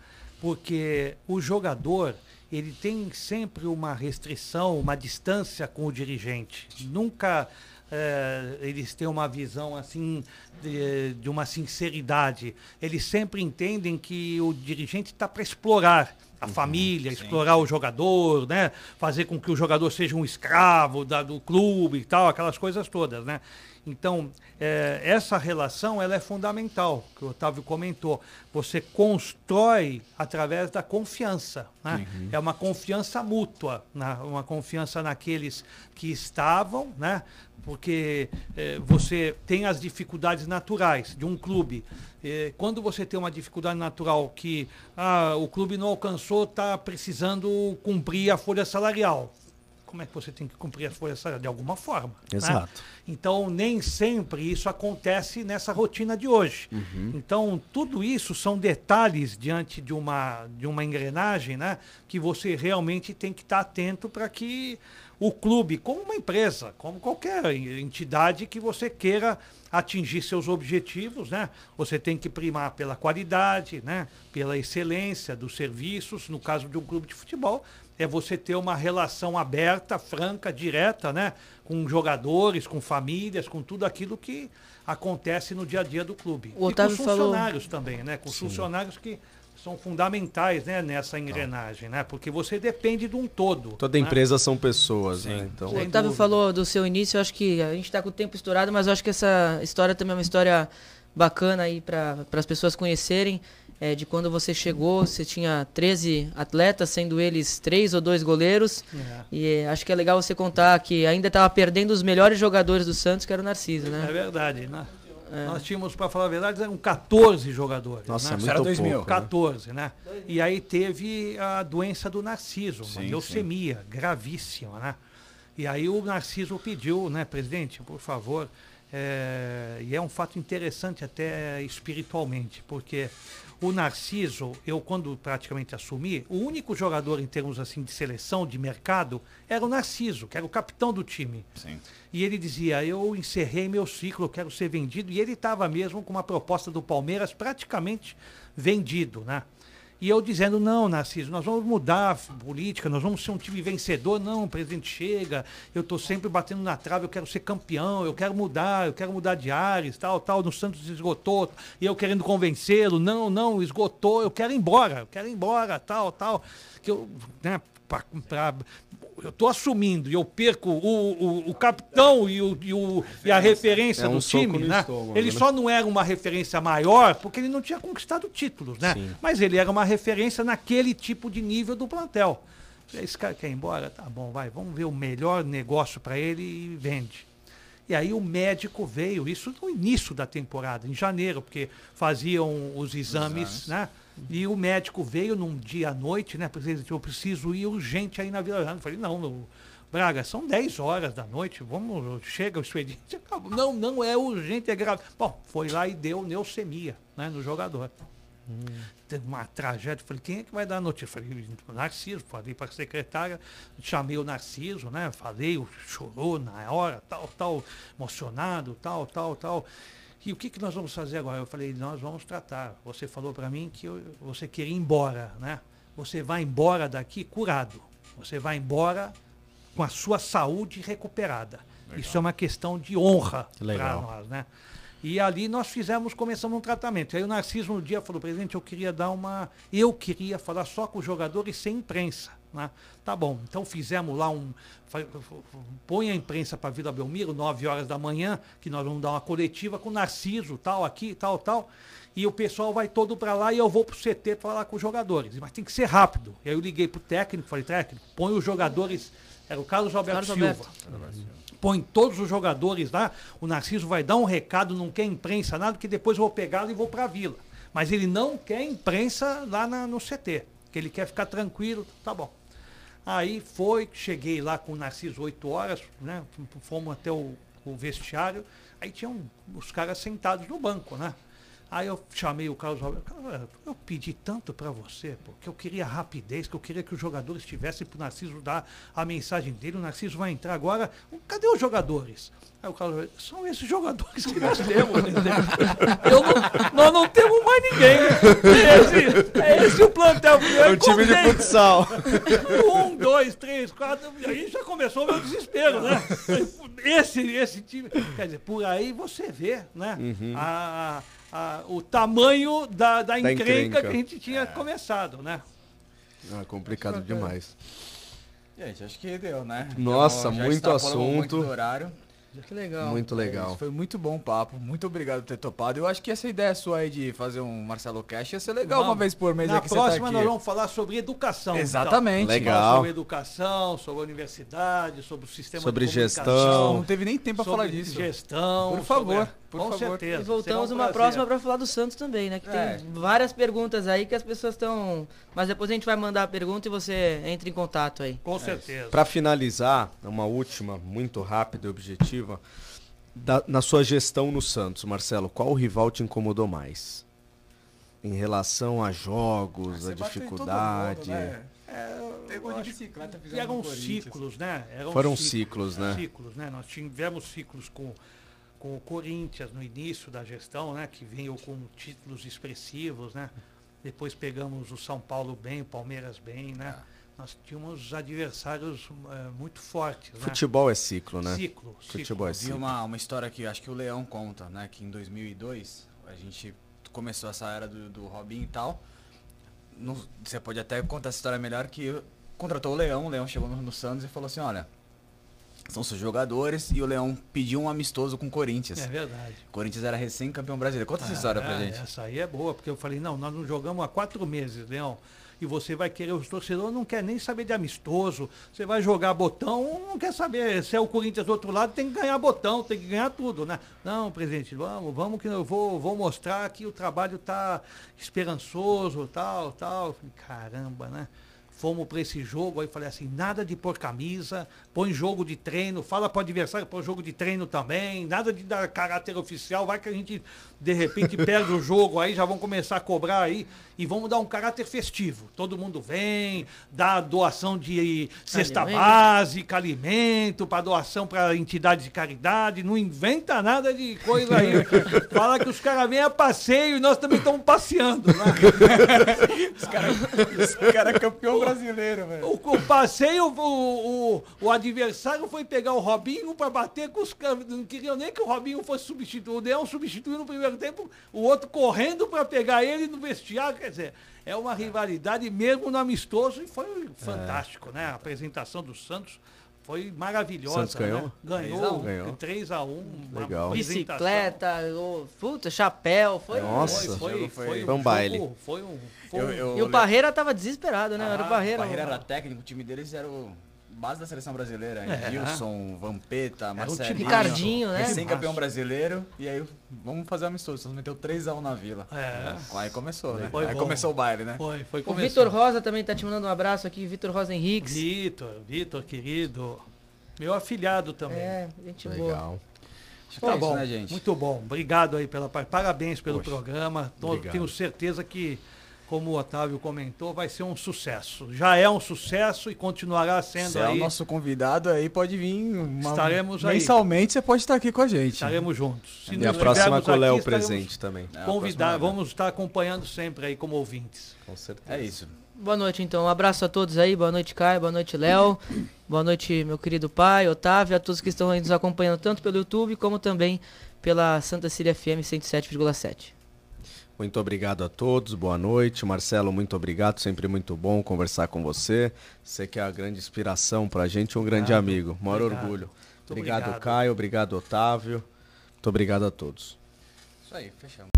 [0.41, 2.15] Porque o jogador,
[2.51, 6.67] ele tem sempre uma restrição, uma distância com o dirigente.
[6.87, 7.47] Nunca
[7.91, 10.23] eh, eles têm uma visão assim
[10.63, 12.55] de, de uma sinceridade.
[12.81, 18.71] Eles sempre entendem que o dirigente está para explorar a família, explorar o jogador, né?
[18.99, 22.89] Fazer com que o jogador seja um escravo da- do clube e tal, aquelas coisas
[22.89, 23.41] todas, né?
[23.87, 24.31] Então,
[24.61, 28.21] eh, essa relação ela é fundamental, que o Otávio comentou.
[28.53, 31.67] Você constrói através da confiança.
[31.83, 32.07] Né?
[32.31, 34.19] É uma confiança mútua, né?
[34.23, 37.23] uma confiança naqueles que estavam, né?
[37.63, 41.85] porque eh, você tem as dificuldades naturais de um clube.
[42.23, 47.79] Eh, quando você tem uma dificuldade natural que ah, o clube não alcançou, está precisando
[47.83, 49.33] cumprir a folha salarial.
[49.91, 51.41] Como é que você tem que cumprir a folha salarial?
[51.41, 52.15] De alguma forma.
[52.31, 52.39] né?
[52.39, 52.81] Exato.
[53.09, 56.69] Então, nem sempre isso acontece nessa rotina de hoje.
[57.13, 61.79] Então, tudo isso são detalhes diante de uma, de uma engrenagem, né?
[62.07, 64.79] Que você realmente tem que estar atento para que
[65.19, 69.37] o clube como uma empresa, como qualquer entidade que você queira
[69.71, 71.51] atingir seus objetivos, né?
[71.77, 74.07] Você tem que primar pela qualidade, né?
[74.33, 76.29] Pela excelência dos serviços.
[76.29, 77.65] No caso de um clube de futebol,
[78.03, 81.35] é você ter uma relação aberta, franca, direta, né?
[81.63, 84.51] Com jogadores, com famílias, com tudo aquilo que
[84.87, 86.55] acontece no dia a dia do clube.
[86.57, 88.17] O Otávio e com os falou- funcionários também, né?
[88.17, 89.19] Com os funcionários que
[89.63, 90.81] são fundamentais, né?
[90.81, 92.03] Nessa engrenagem, né?
[92.03, 93.73] Porque você depende de um todo.
[93.73, 94.05] Toda né?
[94.07, 95.51] empresa são pessoas, né?
[95.55, 96.13] Então, O Otávio dúvida.
[96.13, 98.87] falou do seu início, eu acho que a gente está com o tempo estourado, mas
[98.87, 100.69] eu acho que essa história também é uma história
[101.15, 103.41] bacana aí para as pessoas conhecerem.
[103.81, 108.85] É, de quando você chegou, você tinha 13 atletas, sendo eles três ou dois goleiros.
[108.95, 109.21] É.
[109.33, 112.85] E é, acho que é legal você contar que ainda estava perdendo os melhores jogadores
[112.87, 114.09] do Santos, que era o Narciso, É né?
[114.13, 114.87] verdade, né?
[115.47, 118.05] Nós tínhamos, para falar a verdade, eram 14 jogadores.
[118.09, 118.37] nossa, é né?
[118.39, 118.93] muito Era 2000.
[118.97, 119.11] pouco.
[119.11, 119.17] né?
[119.17, 119.93] 14, né?
[120.27, 124.95] E aí teve a doença do Narciso, uma Sim, leucemia gravíssima, né?
[125.57, 128.49] E aí o Narciso pediu, né, presidente, por favor,
[128.93, 133.09] é, e é um fato interessante até espiritualmente, porque
[133.61, 138.59] o Narciso, eu quando praticamente assumi, o único jogador em termos assim de seleção, de
[138.59, 141.45] mercado, era o Narciso, que era o capitão do time.
[141.55, 141.79] Sim.
[142.13, 145.13] E ele dizia: Eu encerrei meu ciclo, eu quero ser vendido.
[145.13, 148.17] E ele estava mesmo com uma proposta do Palmeiras praticamente
[148.57, 149.43] vendido, né?
[150.01, 153.61] E eu dizendo: Não, Narciso, nós vamos mudar a política, nós vamos ser um time
[153.61, 154.19] vencedor.
[154.19, 155.45] Não, o presidente chega,
[155.75, 159.13] eu estou sempre batendo na trave, eu quero ser campeão, eu quero mudar, eu quero
[159.13, 160.43] mudar de ares, tal, tal.
[160.43, 165.07] No Santos esgotou, e eu querendo convencê-lo: Não, não, esgotou, eu quero ir embora, eu
[165.07, 166.43] quero ir embora, tal, tal.
[166.83, 167.09] Que eu,
[167.43, 168.55] né, pra-
[169.27, 173.31] eu estou assumindo e eu perco o, o, o capitão e, o, e, o- e
[173.31, 174.81] a referência É um do time, né?
[174.81, 175.39] estômago, Ele né?
[175.39, 178.95] só não era uma referência maior porque ele não tinha conquistado títulos, né?
[178.95, 179.11] Sim.
[179.21, 182.43] Mas ele era uma referência naquele tipo de nível do plantel.
[182.93, 183.89] Esse cara quer ir embora?
[183.89, 187.25] Tá bom, vai, vamos ver o melhor negócio para ele e vende.
[187.89, 192.95] E aí o médico veio, isso no início da temporada, em janeiro, porque faziam os
[192.95, 193.89] exames, né?
[194.29, 196.49] E o médico veio num dia à noite, né?
[196.49, 198.59] Presidente, eu preciso ir urgente aí na Vila.
[198.61, 199.49] Eu falei, não, no-
[199.93, 203.51] Braga, são 10 horas da noite, vamos, chega o expediente, acabou.
[203.51, 205.03] Não, não é urgente, é grave.
[205.19, 207.91] Bom, foi lá e deu leucemia né, no jogador.
[209.09, 210.05] Teve uma tragédia.
[210.05, 211.09] Falei, quem é que vai dar a notícia?
[211.09, 212.25] Falei, Narciso.
[212.29, 213.41] Falei para a secretária,
[213.83, 215.11] chamei o Narciso, né?
[215.13, 217.65] Falei, chorou na hora, tal, tal,
[217.99, 219.67] emocionado, tal, tal, tal.
[220.25, 221.39] E o que, que nós vamos fazer agora?
[221.39, 222.79] Eu falei, nós vamos tratar.
[222.85, 225.61] Você falou para mim que eu- você queria ir embora, né?
[225.97, 227.81] Você vai embora daqui curado.
[228.19, 229.13] Você vai embora
[229.75, 231.61] com a sua saúde recuperada.
[231.97, 234.03] Isso é uma questão de honra para Legal.
[234.03, 234.47] nós, né?
[235.03, 237.17] E ali nós fizemos, começamos um tratamento.
[237.17, 239.51] Aí o Narciso no dia falou, presidente, eu queria dar uma.
[239.73, 242.31] Eu queria falar só com os jogadores sem imprensa.
[242.53, 242.69] Né?
[243.05, 244.53] Tá bom, então fizemos lá um.
[245.87, 249.21] Põe a imprensa para Vila Belmiro, 9 horas da manhã, que nós vamos dar uma
[249.21, 251.71] coletiva com o Narciso, tal, aqui, tal, tal.
[252.15, 254.83] E o pessoal vai todo para lá e eu vou pro CT falar com os
[254.83, 255.39] jogadores.
[255.39, 256.35] Mas tem que ser rápido.
[256.45, 259.13] E aí eu liguei pro técnico, falei, técnico, põe os jogadores.
[259.49, 261.40] Era o Carlos Alberto Carlos Silva Alberto.
[261.61, 263.11] Põe todos os jogadores lá,
[263.41, 266.71] o Narciso vai dar um recado, não quer imprensa, nada, que depois eu vou pegá-lo
[266.71, 267.37] e vou para a vila.
[267.73, 272.13] Mas ele não quer imprensa lá na- no CT, que ele quer ficar tranquilo, tá
[272.15, 272.33] bom.
[273.05, 276.23] Aí foi, cheguei lá com o Narciso 8 horas, né?
[276.63, 277.35] Fomos até o,
[277.65, 278.45] o vestiário,
[278.81, 279.19] aí tinham
[279.55, 281.15] os caras sentados no banco, né?
[281.71, 286.49] Aí eu chamei o Carlos "Cara, eu pedi tanto para você, porque eu queria rapidez,
[286.49, 289.81] que eu queria que os jogadores estivessem para o Narciso dar a mensagem dele, o
[289.81, 290.91] Narciso vai entrar agora,
[291.29, 292.33] cadê os jogadores?
[292.63, 295.01] Aí o Carlos Alberto, são esses jogadores que nós temos.
[296.11, 297.99] não- nós não temos mais ninguém.
[298.53, 300.39] É esse, é esse o plantel.
[300.41, 301.87] É um time de futsal.
[302.91, 304.11] Um, dois, três, quatro.
[304.27, 306.03] Aí já começou o meu desespero, né?
[306.85, 307.89] Esse, esse time.
[308.17, 309.97] Quer dizer, por aí você vê, né?
[310.37, 311.03] A, a-
[311.69, 313.81] o tamanho da, da, encrenca, encrenca.
[313.83, 315.41] que a gente tinha começado, né?
[316.33, 317.57] Ah, complicado demais.
[318.59, 319.69] Gente, acho que deu, né?
[319.79, 320.99] Nossa, muito assunto.
[321.15, 321.91] Muito horário.
[322.47, 322.91] Que legal.
[322.91, 323.57] Muito legal.
[323.57, 324.57] Foi muito bom o papo.
[324.57, 325.81] Muito obrigado por ter topado.
[325.81, 328.81] Eu acho que essa ideia sua aí de fazer um Marcelo Cash ia ser legal
[328.81, 329.01] uma Vamos.
[329.01, 330.15] vez por mês Na tá próxima aqui.
[330.15, 331.55] nós vamos falar sobre educação.
[331.55, 331.63] então.
[331.63, 332.29] Exatamente.
[332.29, 332.55] Legal.
[332.61, 336.75] Falar Sobre educação, sobre a universidade, sobre o sistema Sobre de gestão.
[336.75, 337.95] Não teve nem tempo pra sobre falar disso.
[337.95, 338.77] Gestão.
[338.77, 339.79] Por favor, sobre- por com favor.
[339.99, 340.23] certeza.
[340.23, 340.93] E voltamos um numa prazer.
[340.95, 342.39] próxima para falar do Santos também, né?
[342.41, 342.77] Que É.
[342.77, 345.07] tem várias perguntas aí que as pessoas estão.
[345.35, 348.19] Mas depois a gente vai mandar a pergunta e você entra em contato aí.
[348.23, 348.89] Com certeza.
[348.89, 352.41] Para finalizar, uma última, muito rápida e objetiva.
[353.15, 357.05] Da- na sua gestão no Santos, Marcelo, qual rival te incomodou mais?
[358.03, 361.11] em relação a jogos, a dificuldade.
[361.11, 361.43] né?
[362.27, 364.65] Pegou de bicicleta, E fizeram eram ciclos, né?
[364.73, 365.95] Eram Foram ciclos, né?
[365.97, 366.49] Ciclos, né?
[366.51, 367.93] Nós tivemos ciclos com,
[368.61, 370.87] com o Corinthians no início da gestão, né?
[370.87, 373.29] Que veio com títulos expressivos, né?
[373.83, 376.77] Depois pegamos o São Paulo bem, o Palmeiras bem, né?
[376.87, 377.01] É.
[377.19, 380.21] Nós tínhamos adversários eh, muito fortes, né?
[380.21, 381.35] Futebol é ciclo, né?
[381.35, 381.99] Ciclo, ciclo.
[382.01, 382.57] Futebol é Vi ciclo.
[382.57, 384.69] uma, uma história que acho que o Leão conta, né?
[384.71, 386.55] Que em 2002 a gente
[386.93, 388.83] começou essa era do, do Robinho e tal.
[389.77, 392.03] No- você pode até contar essa história melhor que
[392.37, 394.67] contratou o Leão, o Leão chegou no, no Santos e falou assim, olha,
[395.71, 398.81] são seus jogadores e o Leão pediu um amistoso com o Corinthians.
[398.81, 399.35] É verdade.
[399.49, 400.87] O Corinthians era recém-campeão brasileiro.
[400.87, 401.79] Conta essa história pra Ah, gente.
[401.79, 404.99] Essa aí é boa, porque eu falei, não, nós não jogamos há quatro meses, Leão.
[405.41, 408.29] E você vai querer, os torcedores não quer nem saber de amistoso.
[408.53, 411.89] Você vai jogar botão, não quer saber se é o Corinthians do outro lado, tem
[411.91, 413.59] que ganhar botão, tem que ganhar tudo, né?
[413.83, 417.63] Não, presidente, vamos, vamos que eu vou, vou mostrar que o trabalho tá
[417.97, 419.97] esperançoso, tal, tal.
[420.27, 421.09] Caramba, né?
[421.49, 425.83] Fomos para esse jogo, aí falei assim, nada de pôr camisa, põe jogo de treino,
[425.83, 429.79] fala para o adversário põe jogo de treino também, nada de dar caráter oficial, vai
[429.79, 430.23] que a gente
[430.61, 433.47] de repente perde o jogo aí, já vão começar a cobrar aí
[433.79, 435.31] e vamos dar um caráter festivo.
[435.35, 438.79] Todo mundo vem, dá doação de cesta Alimento.
[438.79, 444.53] básica, alimento, para doação para entidades de caridade, não inventa nada de coisa aí.
[445.11, 448.09] Fala que os caras vêm a passeio e nós também estamos passeando.
[448.09, 448.25] Né?
[449.57, 449.97] Os caras
[450.73, 452.27] cara é campeão brasileiro, velho.
[452.27, 457.17] O, o passeio, o, o, o adversário foi pegar o Robinho para bater com os.
[457.49, 459.35] Não queriam nem que o Robinho fosse substituir.
[459.35, 463.59] O Leão substituiu no primeiro tempo, o outro correndo para pegar ele no vestiário.
[463.59, 467.87] Quer dizer, é uma rivalidade mesmo no amistoso e foi fantástico, né?
[467.87, 469.19] A apresentação do Santos
[469.63, 470.61] foi maravilhosa.
[470.61, 471.03] Santos ganhou?
[471.03, 471.13] Né?
[471.23, 472.17] Ganhou, Ganhou.
[472.17, 472.83] 3x1.
[473.13, 473.51] Legal.
[473.51, 474.57] Bicicleta,
[475.19, 476.41] puta, chapéu, foi.
[476.41, 476.97] Nossa.
[476.99, 478.31] Foi, foi, Foi- foi, um baile.
[478.45, 478.79] Foi um.
[479.11, 481.05] Foi Eu- um- eu- E o Parreira tava desesperado, né?
[481.05, 481.59] era o Ah, Parreira.
[481.59, 483.31] Barreira era técnico, o time deles era o
[483.81, 484.81] base da seleção brasileira.
[484.85, 485.09] É.
[485.19, 486.85] Wilson, Vampeta, Marcelinho.
[486.95, 487.79] time- Ricardinho, né?
[487.79, 489.07] Recém-campeão brasileiro.
[489.19, 490.63] E aí, vamos fazer amistoso.
[490.63, 491.87] Santos meteu 3x1 na Vila.
[491.91, 492.37] É.
[492.59, 493.29] Aí começou, né?
[493.31, 493.61] Foi aí bom.
[493.61, 494.35] começou o baile, né?
[494.37, 495.09] Foi, foi O começou.
[495.25, 497.73] Vitor Rosa também tá te mandando um abraço aqui, Vitor Rosa Henriques.
[497.75, 499.59] Vitor, Vitor, querido.
[500.19, 501.19] Meu afilhado também.
[501.19, 502.07] É, gente boa.
[502.13, 502.41] Legal.
[503.09, 503.91] Acho que Tá é isso, bom, né, gente?
[503.91, 504.43] muito bom.
[504.45, 506.93] Obrigado aí pela par- parabéns pelo Poxa, programa.
[507.01, 507.17] Tô-.
[507.17, 508.39] Tenho certeza que,
[508.91, 511.33] como o Otávio comentou, vai ser um sucesso.
[511.33, 513.79] Já é um sucesso e continuará sendo Você é o aí.
[513.79, 515.57] nosso convidado aí, pode vir.
[515.57, 515.91] Uma...
[515.91, 516.55] Estaremos aí.
[516.55, 518.15] Mensalmente você pode estar aqui com a gente.
[518.15, 519.05] Estaremos juntos.
[519.07, 521.09] Se E a não próxima com o Léo presente também.
[521.15, 524.17] É, Convidar, próxima- vamos estar acompanhando sempre aí como ouvintes.
[524.27, 524.77] Com certeza.
[524.77, 525.07] É isso.
[525.37, 526.05] Boa noite, então.
[526.07, 526.97] Um abraço a todos aí.
[526.97, 527.61] Boa noite, Caio.
[527.61, 528.37] Boa noite, Léo.
[528.89, 532.39] Boa noite, meu querido pai, Otávio, a todos que estão aí nos acompanhando, tanto pelo
[532.39, 533.41] YouTube como também
[533.81, 536.13] pela Santa Cília FM 107,7.
[537.01, 538.85] Muito obrigado a todos, boa noite.
[538.85, 541.91] Marcelo, muito obrigado, sempre muito bom conversar com você.
[542.23, 544.59] Você que é a grande inspiração para a gente, um grande obrigado.
[544.59, 545.45] amigo, maior obrigado.
[545.45, 545.71] orgulho.
[546.11, 548.05] Obrigado, obrigado, Caio, obrigado, Otávio.
[548.53, 549.57] Muito obrigado a todos.
[550.23, 550.91] Isso aí, fechamos.